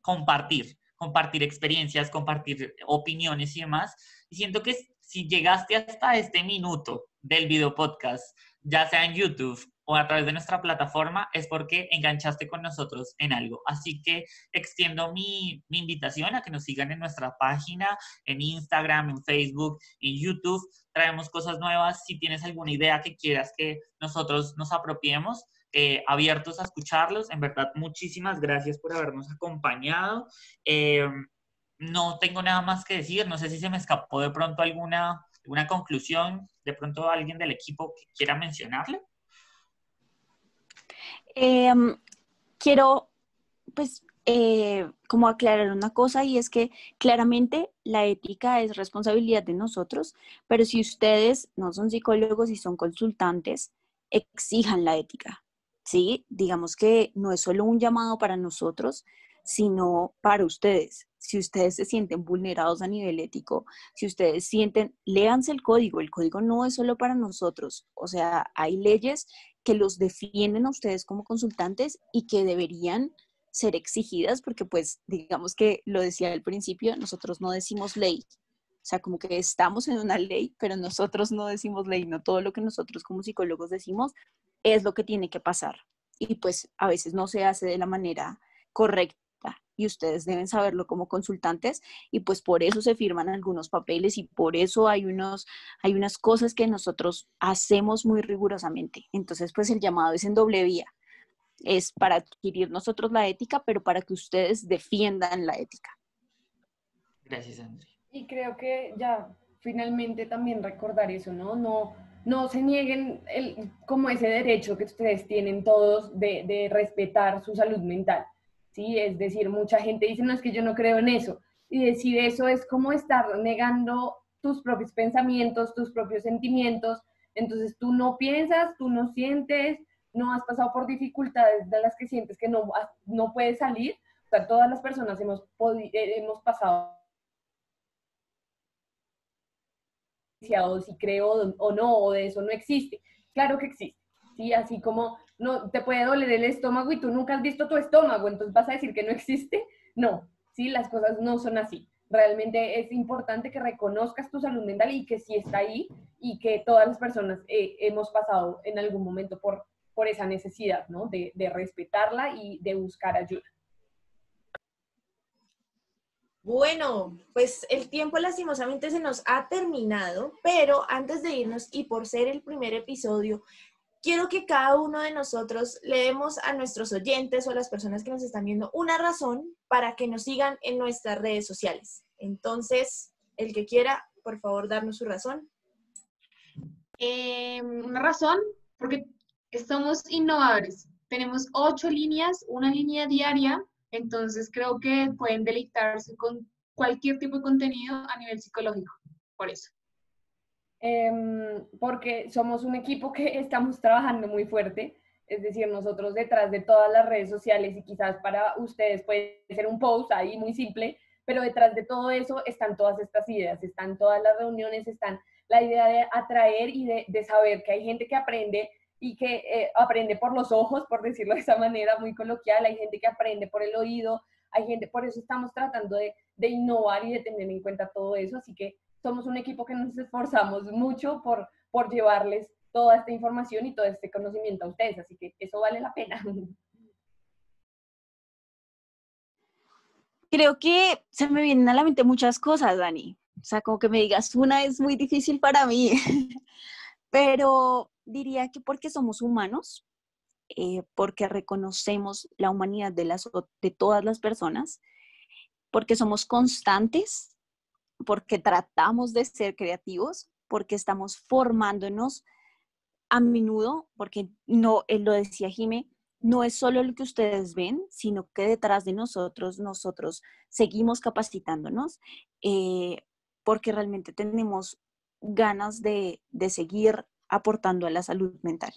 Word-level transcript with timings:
compartir 0.00 0.78
compartir 1.00 1.42
experiencias, 1.42 2.10
compartir 2.10 2.74
opiniones 2.86 3.56
y 3.56 3.60
demás. 3.60 3.96
Y 4.28 4.36
siento 4.36 4.62
que 4.62 4.76
si 5.00 5.26
llegaste 5.26 5.74
hasta 5.74 6.16
este 6.16 6.44
minuto 6.44 7.06
del 7.22 7.48
video 7.48 7.74
podcast, 7.74 8.36
ya 8.62 8.86
sea 8.86 9.06
en 9.06 9.14
YouTube 9.14 9.58
o 9.86 9.96
a 9.96 10.06
través 10.06 10.26
de 10.26 10.32
nuestra 10.32 10.60
plataforma, 10.60 11.28
es 11.32 11.48
porque 11.48 11.88
enganchaste 11.90 12.46
con 12.46 12.60
nosotros 12.60 13.14
en 13.18 13.32
algo. 13.32 13.62
Así 13.66 14.02
que 14.02 14.26
extiendo 14.52 15.12
mi, 15.14 15.64
mi 15.68 15.78
invitación 15.78 16.34
a 16.34 16.42
que 16.42 16.50
nos 16.50 16.64
sigan 16.64 16.92
en 16.92 16.98
nuestra 16.98 17.34
página, 17.40 17.98
en 18.26 18.42
Instagram, 18.42 19.08
en 19.08 19.24
Facebook, 19.24 19.78
en 20.00 20.20
YouTube. 20.20 20.62
Traemos 20.92 21.30
cosas 21.30 21.58
nuevas. 21.58 22.04
Si 22.04 22.18
tienes 22.18 22.44
alguna 22.44 22.72
idea 22.72 23.00
que 23.00 23.16
quieras 23.16 23.52
que 23.56 23.78
nosotros 24.00 24.54
nos 24.58 24.70
apropiemos, 24.70 25.44
eh, 25.72 26.02
abiertos 26.06 26.58
a 26.58 26.64
escucharlos. 26.64 27.30
En 27.30 27.40
verdad, 27.40 27.68
muchísimas 27.74 28.40
gracias 28.40 28.78
por 28.78 28.92
habernos 28.92 29.30
acompañado. 29.30 30.26
Eh, 30.64 31.08
no 31.78 32.18
tengo 32.18 32.42
nada 32.42 32.60
más 32.60 32.84
que 32.84 32.96
decir. 32.96 33.26
No 33.28 33.38
sé 33.38 33.48
si 33.48 33.58
se 33.58 33.70
me 33.70 33.76
escapó 33.76 34.20
de 34.20 34.30
pronto 34.30 34.62
alguna, 34.62 35.24
conclusión, 35.68 36.48
de 36.64 36.74
pronto 36.74 37.08
alguien 37.08 37.38
del 37.38 37.52
equipo 37.52 37.94
que 37.96 38.06
quiera 38.14 38.34
mencionarle. 38.34 39.00
Em, 41.34 41.96
quiero, 42.58 43.10
pues, 43.74 44.04
eh, 44.26 44.90
como 45.08 45.28
aclarar 45.28 45.72
una 45.72 45.90
cosa 45.90 46.24
y 46.24 46.36
es 46.36 46.50
que 46.50 46.70
claramente 46.98 47.70
la 47.84 48.04
ética 48.04 48.60
es 48.60 48.76
responsabilidad 48.76 49.42
de 49.42 49.54
nosotros, 49.54 50.14
pero 50.46 50.64
si 50.64 50.80
ustedes 50.80 51.48
no 51.56 51.72
son 51.72 51.90
psicólogos 51.90 52.50
y 52.50 52.56
son 52.56 52.76
consultantes, 52.76 53.72
exijan 54.10 54.84
la 54.84 54.96
ética. 54.96 55.42
¿Sí? 55.90 56.24
Digamos 56.28 56.76
que 56.76 57.10
no 57.16 57.32
es 57.32 57.40
solo 57.40 57.64
un 57.64 57.80
llamado 57.80 58.16
para 58.16 58.36
nosotros, 58.36 59.04
sino 59.44 60.14
para 60.20 60.44
ustedes. 60.44 61.08
Si 61.18 61.36
ustedes 61.36 61.74
se 61.74 61.84
sienten 61.84 62.24
vulnerados 62.24 62.80
a 62.80 62.86
nivel 62.86 63.18
ético, 63.18 63.66
si 63.96 64.06
ustedes 64.06 64.46
sienten, 64.46 64.96
léanse 65.04 65.50
el 65.50 65.62
código, 65.62 66.00
el 66.00 66.10
código 66.10 66.40
no 66.40 66.64
es 66.64 66.76
solo 66.76 66.96
para 66.96 67.16
nosotros, 67.16 67.88
o 67.94 68.06
sea, 68.06 68.46
hay 68.54 68.76
leyes 68.76 69.26
que 69.64 69.74
los 69.74 69.98
defienden 69.98 70.64
a 70.64 70.70
ustedes 70.70 71.04
como 71.04 71.24
consultantes 71.24 71.98
y 72.12 72.26
que 72.28 72.44
deberían 72.44 73.12
ser 73.50 73.74
exigidas 73.74 74.40
porque 74.42 74.64
pues 74.64 75.02
digamos 75.08 75.56
que 75.56 75.82
lo 75.84 76.00
decía 76.00 76.32
al 76.32 76.42
principio, 76.42 76.96
nosotros 76.96 77.40
no 77.40 77.50
decimos 77.50 77.96
ley, 77.96 78.24
o 78.80 78.86
sea, 78.90 79.00
como 79.00 79.18
que 79.18 79.38
estamos 79.38 79.88
en 79.88 79.98
una 79.98 80.18
ley, 80.18 80.54
pero 80.58 80.76
nosotros 80.76 81.32
no 81.32 81.46
decimos 81.46 81.86
ley, 81.86 82.06
no 82.06 82.22
todo 82.22 82.40
lo 82.40 82.52
que 82.52 82.62
nosotros 82.62 83.02
como 83.02 83.22
psicólogos 83.22 83.68
decimos 83.68 84.12
es 84.62 84.82
lo 84.82 84.94
que 84.94 85.04
tiene 85.04 85.30
que 85.30 85.40
pasar. 85.40 85.80
Y 86.18 86.36
pues 86.36 86.70
a 86.76 86.88
veces 86.88 87.14
no 87.14 87.26
se 87.26 87.44
hace 87.44 87.66
de 87.66 87.78
la 87.78 87.86
manera 87.86 88.40
correcta 88.72 89.16
y 89.80 89.86
ustedes 89.86 90.26
deben 90.26 90.46
saberlo 90.46 90.86
como 90.86 91.08
consultantes 91.08 91.80
y 92.10 92.20
pues 92.20 92.42
por 92.42 92.62
eso 92.62 92.82
se 92.82 92.94
firman 92.94 93.30
algunos 93.30 93.70
papeles 93.70 94.18
y 94.18 94.24
por 94.24 94.54
eso 94.54 94.88
hay, 94.88 95.06
unos, 95.06 95.46
hay 95.82 95.94
unas 95.94 96.18
cosas 96.18 96.52
que 96.54 96.66
nosotros 96.66 97.30
hacemos 97.40 98.04
muy 98.04 98.20
rigurosamente. 98.20 99.06
Entonces 99.12 99.52
pues 99.54 99.70
el 99.70 99.80
llamado 99.80 100.12
es 100.12 100.24
en 100.24 100.34
doble 100.34 100.64
vía. 100.64 100.84
Es 101.60 101.92
para 101.92 102.16
adquirir 102.16 102.70
nosotros 102.70 103.10
la 103.10 103.26
ética, 103.26 103.62
pero 103.64 103.82
para 103.82 104.02
que 104.02 104.12
ustedes 104.12 104.68
defiendan 104.68 105.46
la 105.46 105.54
ética. 105.54 105.90
Gracias, 107.24 107.60
André. 107.60 107.88
Y 108.12 108.26
creo 108.26 108.56
que 108.56 108.94
ya 108.98 109.34
finalmente 109.60 110.26
también 110.26 110.62
recordar 110.62 111.10
eso, 111.10 111.32
¿no? 111.32 111.54
No, 111.56 111.94
no 112.24 112.48
se 112.48 112.62
nieguen 112.62 113.22
el, 113.28 113.70
como 113.86 114.10
ese 114.10 114.28
derecho 114.28 114.76
que 114.76 114.84
ustedes 114.84 115.26
tienen 115.26 115.64
todos 115.64 116.18
de, 116.18 116.44
de, 116.46 116.68
respetar 116.70 117.42
su 117.42 117.54
salud 117.54 117.78
mental, 117.78 118.24
¿sí? 118.72 118.98
Es 118.98 119.18
decir, 119.18 119.48
mucha 119.48 119.78
gente 119.78 120.06
dice, 120.06 120.22
no, 120.22 120.32
es 120.32 120.42
que 120.42 120.52
yo 120.52 120.62
no 120.62 120.74
creo 120.74 120.98
en 120.98 121.08
eso. 121.08 121.40
Y 121.68 121.84
decir 121.84 122.18
eso 122.18 122.48
es 122.48 122.66
como 122.66 122.92
estar 122.92 123.38
negando 123.38 124.16
tus 124.42 124.62
propios 124.62 124.92
pensamientos, 124.92 125.74
tus 125.74 125.92
propios 125.92 126.22
sentimientos. 126.22 127.00
Entonces 127.34 127.76
tú 127.78 127.92
no 127.92 128.16
piensas, 128.16 128.76
tú 128.76 128.88
no 128.88 129.08
sientes, 129.12 129.78
no 130.12 130.32
has 130.32 130.42
pasado 130.44 130.72
por 130.72 130.86
dificultades 130.86 131.70
de 131.70 131.80
las 131.80 131.94
que 131.96 132.08
sientes 132.08 132.36
que 132.36 132.48
no, 132.48 132.70
no 133.04 133.32
puedes 133.32 133.58
salir. 133.58 133.94
Todas 134.48 134.68
las 134.70 134.80
personas 134.80 135.20
hemos, 135.20 135.42
eh, 135.92 136.14
hemos 136.16 136.42
pasado 136.42 136.99
si 140.40 140.96
creo 140.96 141.54
o 141.58 141.72
no, 141.72 141.98
o 141.98 142.12
de 142.12 142.26
eso 142.26 142.42
no 142.42 142.50
existe. 142.50 143.00
Claro 143.34 143.58
que 143.58 143.66
existe, 143.66 144.00
¿sí? 144.36 144.52
Así 144.52 144.80
como 144.80 145.18
no 145.38 145.70
te 145.70 145.82
puede 145.82 146.04
doler 146.04 146.30
el 146.32 146.44
estómago 146.44 146.92
y 146.92 147.00
tú 147.00 147.10
nunca 147.10 147.34
has 147.34 147.42
visto 147.42 147.68
tu 147.68 147.76
estómago, 147.76 148.28
entonces 148.28 148.52
vas 148.52 148.68
a 148.68 148.72
decir 148.72 148.92
que 148.92 149.02
no 149.02 149.10
existe. 149.10 149.64
No, 149.94 150.28
¿sí? 150.52 150.68
Las 150.68 150.88
cosas 150.88 151.18
no 151.20 151.38
son 151.38 151.58
así. 151.58 151.88
Realmente 152.08 152.80
es 152.80 152.90
importante 152.90 153.50
que 153.50 153.60
reconozcas 153.60 154.30
tu 154.30 154.40
salud 154.40 154.64
mental 154.64 154.90
y 154.92 155.06
que 155.06 155.20
sí 155.20 155.36
está 155.36 155.58
ahí 155.58 155.88
y 156.18 156.38
que 156.40 156.62
todas 156.66 156.88
las 156.88 156.98
personas 156.98 157.40
eh, 157.46 157.76
hemos 157.80 158.10
pasado 158.10 158.60
en 158.64 158.78
algún 158.78 159.04
momento 159.04 159.38
por, 159.38 159.64
por 159.94 160.08
esa 160.08 160.26
necesidad, 160.26 160.88
¿no? 160.88 161.06
De, 161.06 161.32
de 161.34 161.50
respetarla 161.50 162.34
y 162.34 162.58
de 162.62 162.74
buscar 162.74 163.16
ayuda. 163.16 163.44
Bueno, 166.42 167.18
pues 167.34 167.66
el 167.68 167.90
tiempo 167.90 168.18
lastimosamente 168.18 168.90
se 168.90 168.98
nos 168.98 169.22
ha 169.26 169.48
terminado, 169.48 170.32
pero 170.42 170.84
antes 170.88 171.22
de 171.22 171.36
irnos 171.36 171.68
y 171.70 171.84
por 171.84 172.06
ser 172.06 172.28
el 172.28 172.42
primer 172.42 172.72
episodio, 172.72 173.42
quiero 174.02 174.28
que 174.28 174.46
cada 174.46 174.80
uno 174.80 175.00
de 175.00 175.12
nosotros 175.12 175.78
le 175.82 175.98
demos 175.98 176.38
a 176.38 176.54
nuestros 176.54 176.92
oyentes 176.92 177.46
o 177.46 177.50
a 177.50 177.54
las 177.54 177.68
personas 177.68 178.02
que 178.02 178.10
nos 178.10 178.22
están 178.22 178.46
viendo 178.46 178.70
una 178.72 178.96
razón 178.96 179.54
para 179.68 179.96
que 179.96 180.08
nos 180.08 180.22
sigan 180.22 180.56
en 180.62 180.78
nuestras 180.78 181.18
redes 181.18 181.46
sociales. 181.46 182.04
Entonces, 182.16 183.12
el 183.36 183.52
que 183.52 183.66
quiera, 183.66 184.08
por 184.22 184.40
favor, 184.40 184.66
darnos 184.66 184.96
su 184.96 185.04
razón. 185.04 185.50
Em, 186.96 187.84
una 187.84 188.00
razón, 188.00 188.38
porque 188.78 189.04
somos 189.68 190.10
innovadores. 190.10 190.88
Tenemos 191.08 191.48
ocho 191.52 191.90
líneas, 191.90 192.46
una 192.48 192.70
línea 192.70 193.06
diaria 193.06 193.62
entonces 193.92 194.50
creo 194.52 194.78
que 194.78 195.10
pueden 195.16 195.44
deleitarse 195.44 196.16
con 196.16 196.50
cualquier 196.74 197.18
tipo 197.18 197.36
de 197.36 197.42
contenido 197.42 197.94
a 197.94 198.18
nivel 198.18 198.40
psicológico, 198.40 198.92
por 199.36 199.50
eso. 199.50 199.70
Em, 200.80 201.66
porque 201.78 202.30
somos 202.30 202.64
un 202.64 202.74
equipo 202.74 203.12
que 203.12 203.24
estamos 203.38 203.80
trabajando 203.80 204.28
muy 204.28 204.46
fuerte. 204.46 204.96
Es 205.26 205.42
decir, 205.42 205.68
nosotros 205.68 206.14
detrás 206.14 206.50
de 206.50 206.60
todas 206.60 206.90
las 206.90 207.06
redes 207.06 207.30
sociales 207.30 207.76
y 207.76 207.84
quizás 207.84 208.16
para 208.22 208.54
ustedes 208.56 209.04
puede 209.04 209.44
ser 209.48 209.66
un 209.66 209.78
post 209.78 210.10
ahí 210.10 210.36
muy 210.36 210.52
simple, 210.54 210.98
pero 211.24 211.42
detrás 211.42 211.74
de 211.76 211.84
todo 211.84 212.10
eso 212.10 212.42
están 212.46 212.76
todas 212.76 212.98
estas 212.98 213.28
ideas, 213.28 213.62
están 213.62 213.96
todas 213.96 214.20
las 214.22 214.36
reuniones, 214.38 214.88
están 214.88 215.20
la 215.48 215.62
idea 215.62 215.86
de 215.86 216.06
atraer 216.12 216.70
y 216.70 216.86
de, 217.06 217.24
saber 217.24 217.62
que 217.62 217.72
hay 217.72 217.84
gente 217.84 218.06
que 218.06 218.16
aprende 218.16 218.70
y 219.00 219.16
que 219.16 219.36
eh, 219.36 219.70
aprende 219.74 220.16
por 220.16 220.34
los 220.34 220.52
ojos, 220.52 220.84
por 220.88 221.02
decirlo 221.02 221.34
de 221.34 221.40
esa 221.40 221.56
manera 221.56 221.98
muy 221.98 222.14
coloquial, 222.14 222.66
hay 222.66 222.76
gente 222.76 223.00
que 223.00 223.06
aprende 223.06 223.48
por 223.48 223.62
el 223.62 223.74
oído, 223.74 224.22
hay 224.52 224.66
gente, 224.66 224.86
por 224.88 225.06
eso 225.06 225.18
estamos 225.20 225.52
tratando 225.54 225.96
de, 225.96 226.14
de 226.36 226.48
innovar 226.48 227.04
y 227.04 227.14
de 227.14 227.20
tener 227.20 227.48
en 227.50 227.62
cuenta 227.62 227.90
todo 227.94 228.14
eso, 228.16 228.36
así 228.36 228.54
que 228.54 228.76
somos 229.02 229.26
un 229.26 229.38
equipo 229.38 229.64
que 229.64 229.74
nos 229.74 229.96
esforzamos 229.96 230.64
mucho 230.64 231.22
por, 231.24 231.48
por 231.70 231.90
llevarles 231.90 232.52
toda 232.72 232.96
esta 232.96 233.10
información 233.10 233.66
y 233.66 233.74
todo 233.74 233.86
este 233.86 234.10
conocimiento 234.10 234.66
a 234.66 234.68
ustedes, 234.68 234.98
así 234.98 235.16
que 235.16 235.34
eso 235.40 235.60
vale 235.60 235.80
la 235.80 235.94
pena. 235.94 236.22
Creo 240.30 240.58
que 240.60 241.02
se 241.10 241.28
me 241.28 241.42
vienen 241.42 241.68
a 241.68 241.74
la 241.74 241.82
mente 241.82 242.04
muchas 242.04 242.38
cosas, 242.38 242.78
Dani. 242.78 243.16
O 243.40 243.44
sea, 243.44 243.60
como 243.62 243.80
que 243.80 243.88
me 243.88 243.98
digas, 243.98 244.36
una 244.36 244.62
es 244.62 244.80
muy 244.80 244.94
difícil 244.94 245.40
para 245.40 245.66
mí, 245.66 245.90
pero 247.10 247.90
diría 248.10 248.50
que 248.50 248.60
porque 248.60 248.90
somos 248.90 249.22
humanos, 249.22 249.86
eh, 250.56 250.82
porque 250.94 251.28
reconocemos 251.28 252.28
la 252.36 252.50
humanidad 252.50 252.92
de, 252.92 253.04
las, 253.04 253.28
de 253.62 253.70
todas 253.70 254.04
las 254.04 254.18
personas, 254.18 254.80
porque 255.70 255.96
somos 255.96 256.26
constantes, 256.26 257.36
porque 258.04 258.38
tratamos 258.38 259.12
de 259.12 259.24
ser 259.24 259.54
creativos, 259.54 260.30
porque 260.48 260.74
estamos 260.74 261.18
formándonos 261.18 262.24
a 263.08 263.20
menudo, 263.20 263.88
porque 263.96 264.28
no, 264.46 264.84
él 264.88 265.04
lo 265.04 265.12
decía 265.12 265.50
Jime, 265.50 265.88
no 266.20 266.44
es 266.44 266.54
solo 266.54 266.82
lo 266.82 266.94
que 266.94 267.02
ustedes 267.02 267.54
ven, 267.54 267.82
sino 267.88 268.28
que 268.34 268.42
detrás 268.42 268.84
de 268.84 268.92
nosotros, 268.92 269.58
nosotros 269.58 270.22
seguimos 270.48 271.00
capacitándonos, 271.00 271.98
eh, 272.42 273.04
porque 273.44 273.72
realmente 273.72 274.12
tenemos 274.12 274.78
ganas 275.20 275.80
de, 275.82 276.22
de 276.30 276.50
seguir 276.50 277.06
aportando 277.30 277.86
a 277.86 277.90
la 277.90 278.02
salud 278.02 278.34
mental. 278.42 278.72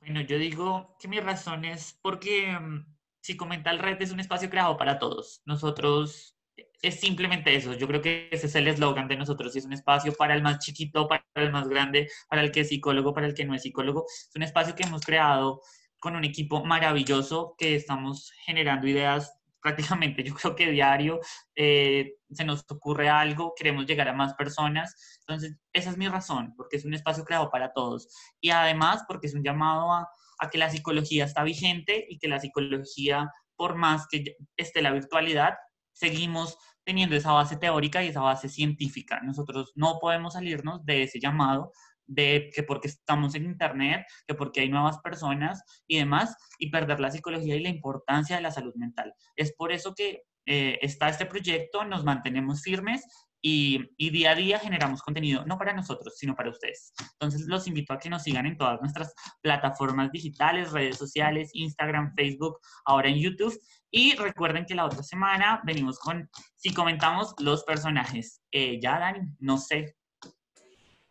Bueno, 0.00 0.22
yo 0.22 0.38
digo 0.38 0.96
que 0.98 1.08
mi 1.08 1.20
razón 1.20 1.64
es 1.66 1.98
porque 2.00 2.58
mm, 2.58 2.96
si 3.20 3.36
comenta 3.36 3.70
el 3.70 3.78
Red 3.78 4.00
es 4.00 4.12
un 4.12 4.20
espacio 4.20 4.48
creado 4.48 4.76
para 4.78 4.98
todos. 4.98 5.42
Nosotros 5.44 6.38
es 6.80 7.00
simplemente 7.00 7.54
eso. 7.54 7.74
Yo 7.74 7.86
creo 7.86 8.00
que 8.00 8.28
ese 8.32 8.46
es 8.46 8.54
el 8.54 8.68
eslogan 8.68 9.08
de 9.08 9.16
nosotros. 9.16 9.54
es 9.56 9.64
un 9.64 9.72
espacio 9.72 10.14
para 10.14 10.34
el 10.34 10.42
más 10.42 10.60
chiquito, 10.60 11.08
para 11.08 11.24
el 11.34 11.52
más 11.52 11.68
grande, 11.68 12.08
para 12.28 12.42
el 12.42 12.52
que 12.52 12.60
es 12.60 12.68
psicólogo, 12.68 13.12
para 13.12 13.26
el 13.26 13.34
que 13.34 13.44
no 13.44 13.54
es 13.54 13.62
psicólogo. 13.62 14.06
Es 14.06 14.34
un 14.34 14.42
espacio 14.42 14.74
que 14.74 14.84
hemos 14.84 15.02
creado 15.02 15.60
con 15.98 16.16
un 16.16 16.24
equipo 16.24 16.64
maravilloso 16.64 17.54
que 17.58 17.74
estamos 17.74 18.32
generando 18.44 18.86
ideas 18.86 19.37
prácticamente, 19.60 20.22
yo 20.22 20.34
creo 20.34 20.54
que 20.54 20.70
diario 20.70 21.20
eh, 21.54 22.14
se 22.30 22.44
nos 22.44 22.64
ocurre 22.70 23.08
algo, 23.08 23.54
queremos 23.56 23.86
llegar 23.86 24.08
a 24.08 24.12
más 24.12 24.34
personas. 24.34 24.94
Entonces, 25.20 25.56
esa 25.72 25.90
es 25.90 25.96
mi 25.96 26.08
razón, 26.08 26.54
porque 26.56 26.76
es 26.76 26.84
un 26.84 26.94
espacio 26.94 27.24
creado 27.24 27.50
para 27.50 27.72
todos. 27.72 28.08
Y 28.40 28.50
además, 28.50 29.04
porque 29.08 29.26
es 29.26 29.34
un 29.34 29.42
llamado 29.42 29.92
a, 29.92 30.08
a 30.38 30.50
que 30.50 30.58
la 30.58 30.70
psicología 30.70 31.24
está 31.24 31.42
vigente 31.42 32.06
y 32.08 32.18
que 32.18 32.28
la 32.28 32.40
psicología, 32.40 33.30
por 33.56 33.74
más 33.74 34.06
que 34.08 34.36
esté 34.56 34.82
la 34.82 34.92
virtualidad, 34.92 35.54
seguimos 35.92 36.56
teniendo 36.84 37.16
esa 37.16 37.32
base 37.32 37.56
teórica 37.56 38.02
y 38.02 38.08
esa 38.08 38.22
base 38.22 38.48
científica. 38.48 39.20
Nosotros 39.22 39.72
no 39.74 39.98
podemos 40.00 40.32
salirnos 40.34 40.84
de 40.86 41.02
ese 41.02 41.20
llamado 41.20 41.72
de 42.08 42.50
que 42.52 42.64
porque 42.64 42.88
estamos 42.88 43.34
en 43.36 43.44
Internet, 43.44 44.04
que 44.26 44.34
porque 44.34 44.60
hay 44.62 44.68
nuevas 44.68 44.98
personas 44.98 45.62
y 45.86 45.98
demás, 45.98 46.34
y 46.58 46.70
perder 46.70 46.98
la 46.98 47.10
psicología 47.10 47.54
y 47.54 47.62
la 47.62 47.68
importancia 47.68 48.36
de 48.36 48.42
la 48.42 48.50
salud 48.50 48.74
mental. 48.74 49.14
Es 49.36 49.54
por 49.54 49.70
eso 49.70 49.94
que 49.94 50.22
eh, 50.46 50.78
está 50.82 51.08
este 51.08 51.26
proyecto, 51.26 51.84
nos 51.84 52.04
mantenemos 52.04 52.62
firmes 52.62 53.04
y, 53.40 53.80
y, 53.98 54.10
día 54.10 54.32
a 54.32 54.34
día 54.34 54.58
generamos 54.58 55.02
contenido, 55.02 55.44
no 55.44 55.58
para 55.58 55.72
nosotros, 55.74 56.14
sino 56.16 56.34
para 56.34 56.50
ustedes. 56.50 56.92
Entonces 57.12 57.46
los 57.46 57.68
invito 57.68 57.92
a 57.92 57.98
que 57.98 58.10
nos 58.10 58.22
sigan 58.22 58.46
en 58.46 58.56
todas 58.56 58.80
nuestras 58.80 59.14
plataformas 59.42 60.10
digitales, 60.10 60.72
redes 60.72 60.96
sociales, 60.96 61.50
Instagram, 61.52 62.14
Facebook, 62.16 62.58
ahora 62.84 63.10
en 63.10 63.18
YouTube. 63.18 63.56
Y 63.90 64.14
recuerden 64.16 64.64
que 64.66 64.74
la 64.74 64.86
otra 64.86 65.02
semana 65.02 65.60
venimos 65.64 65.98
con, 65.98 66.28
si 66.56 66.74
comentamos 66.74 67.34
los 67.38 67.62
personajes. 67.64 68.42
Eh, 68.50 68.80
ya, 68.82 68.98
Dani, 68.98 69.20
no 69.38 69.58
sé. 69.58 69.97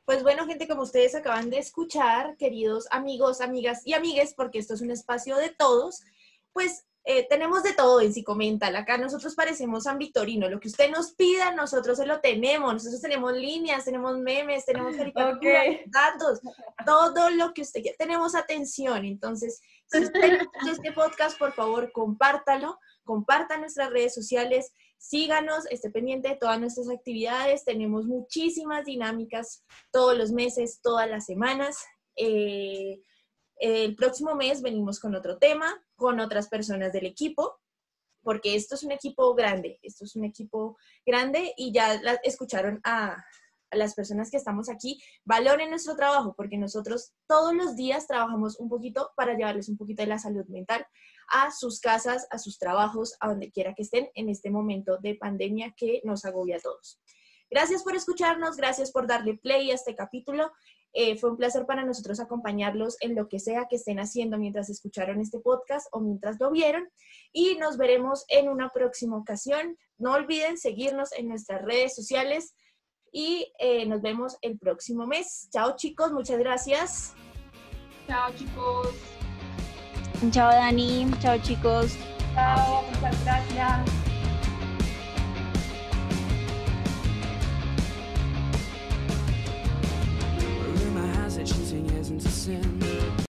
Pues 0.07 0.23
bueno, 0.23 0.45
gente, 0.45 0.69
como 0.69 0.83
ustedes 0.83 1.15
acaban 1.15 1.49
de 1.49 1.57
escuchar, 1.57 2.37
queridos 2.37 2.87
amigos, 2.91 3.41
amigas 3.41 3.81
y 3.83 3.93
amigues, 3.93 4.33
porque 4.33 4.57
esto 4.57 4.73
es 4.73 4.79
un 4.79 4.89
espacio 4.89 5.35
de 5.35 5.49
todos, 5.49 6.01
pues 6.53 6.85
eh, 7.03 7.27
tenemos 7.27 7.61
de 7.61 7.73
todo 7.73 7.99
en 7.99 8.13
Psicomental. 8.13 8.73
Acá 8.77 8.97
nosotros 8.97 9.35
parecemos 9.35 9.83
San 9.83 9.97
Victorino. 9.97 10.47
Lo 10.47 10.61
que 10.61 10.69
usted 10.69 10.89
nos 10.91 11.11
pida, 11.11 11.51
nosotros 11.51 11.97
se 11.97 12.05
lo 12.05 12.21
tenemos. 12.21 12.73
Nosotros 12.73 13.01
tenemos 13.01 13.33
líneas, 13.33 13.83
tenemos 13.83 14.17
memes, 14.17 14.65
tenemos 14.65 14.95
datos, 15.87 16.39
todo 16.85 17.29
lo 17.31 17.53
que 17.53 17.63
usted 17.63 17.81
quiera. 17.81 17.97
Tenemos 17.97 18.33
atención. 18.33 19.03
Entonces, 19.03 19.59
si 19.87 19.99
usted 20.05 20.39
este 20.71 20.93
podcast, 20.93 21.37
por 21.37 21.51
favor, 21.51 21.91
compártalo. 21.91 22.79
Comparta 23.03 23.57
nuestras 23.57 23.89
redes 23.89 24.13
sociales. 24.13 24.71
Síganos, 24.97 25.65
esté 25.69 25.89
pendiente 25.89 26.29
de 26.29 26.35
todas 26.35 26.59
nuestras 26.59 26.89
actividades. 26.89 27.63
Tenemos 27.63 28.05
muchísimas 28.05 28.85
dinámicas 28.85 29.63
todos 29.91 30.17
los 30.17 30.31
meses, 30.31 30.79
todas 30.81 31.09
las 31.09 31.25
semanas. 31.25 31.77
Eh, 32.15 33.01
el 33.59 33.95
próximo 33.95 34.35
mes 34.35 34.61
venimos 34.61 34.99
con 34.99 35.15
otro 35.15 35.37
tema, 35.37 35.83
con 35.95 36.19
otras 36.19 36.47
personas 36.47 36.93
del 36.93 37.05
equipo, 37.05 37.59
porque 38.21 38.55
esto 38.55 38.75
es 38.75 38.83
un 38.83 38.91
equipo 38.91 39.33
grande, 39.35 39.79
esto 39.81 40.05
es 40.05 40.15
un 40.15 40.25
equipo 40.25 40.77
grande 41.05 41.53
y 41.57 41.71
ya 41.71 41.93
escucharon 42.23 42.79
a, 42.83 43.23
las 43.71 43.95
personas 43.95 44.31
que 44.31 44.37
estamos 44.37 44.69
aquí, 44.69 45.01
valoren 45.25 45.69
nuestro 45.69 45.95
trabajo, 45.97 46.33
porque 46.37 46.57
nosotros 46.57 47.11
todos 47.27 47.53
los 47.53 47.75
días 47.75 48.07
trabajamos 48.07 48.57
un 48.59 48.69
poquito 48.69 49.11
para 49.17 49.33
llevarles 49.33 49.67
un 49.67 49.75
poquito 49.75 50.03
de 50.03 50.07
la 50.07 50.19
salud 50.19 50.45
mental 50.47 50.85
a 51.29 51.51
sus 51.51 51.79
casas, 51.79 52.27
a 52.31 52.37
sus 52.37 52.57
trabajos, 52.57 53.15
a 53.19 53.29
donde 53.29 53.51
quiera 53.51 53.73
que 53.73 53.83
estén 53.83 54.09
en 54.15 54.29
este 54.29 54.49
momento 54.49 54.97
de 54.97 55.15
pandemia 55.15 55.73
que 55.77 56.01
nos 56.03 56.25
agobia 56.25 56.57
a 56.57 56.61
todos. 56.61 56.99
Gracias 57.49 57.83
por 57.83 57.95
escucharnos, 57.95 58.57
gracias 58.57 58.91
por 58.91 59.07
darle 59.07 59.37
play 59.37 59.71
a 59.71 59.75
este 59.75 59.95
capítulo. 59.95 60.51
Eh, 60.93 61.17
fue 61.17 61.29
un 61.29 61.37
placer 61.37 61.65
para 61.65 61.85
nosotros 61.85 62.19
acompañarlos 62.19 62.97
en 63.01 63.15
lo 63.15 63.29
que 63.29 63.39
sea 63.39 63.67
que 63.69 63.75
estén 63.75 63.99
haciendo 63.99 64.37
mientras 64.37 64.69
escucharon 64.69 65.21
este 65.21 65.39
podcast 65.39 65.87
o 65.91 65.99
mientras 65.99 66.37
lo 66.39 66.51
vieron. 66.51 66.89
Y 67.31 67.55
nos 67.55 67.77
veremos 67.77 68.25
en 68.29 68.49
una 68.49 68.69
próxima 68.69 69.17
ocasión. 69.17 69.77
No 69.97 70.13
olviden 70.13 70.57
seguirnos 70.57 71.11
en 71.13 71.27
nuestras 71.29 71.61
redes 71.61 71.95
sociales 71.95 72.55
y 73.11 73.51
eh, 73.59 73.85
nos 73.85 74.01
vemos 74.01 74.37
el 74.41 74.57
próximo 74.57 75.05
mes. 75.07 75.49
Chao 75.51 75.75
chicos, 75.75 76.11
muchas 76.11 76.39
gracias. 76.39 77.13
Chao 78.07 78.31
chicos. 78.35 79.16
Chao 80.31 80.51
Dani, 80.51 81.11
chao 81.21 81.37
chicos. 81.37 81.95
Chao, 82.33 82.83
muchas 82.91 83.23
gracias. 83.23 84.07
sin 92.47 92.86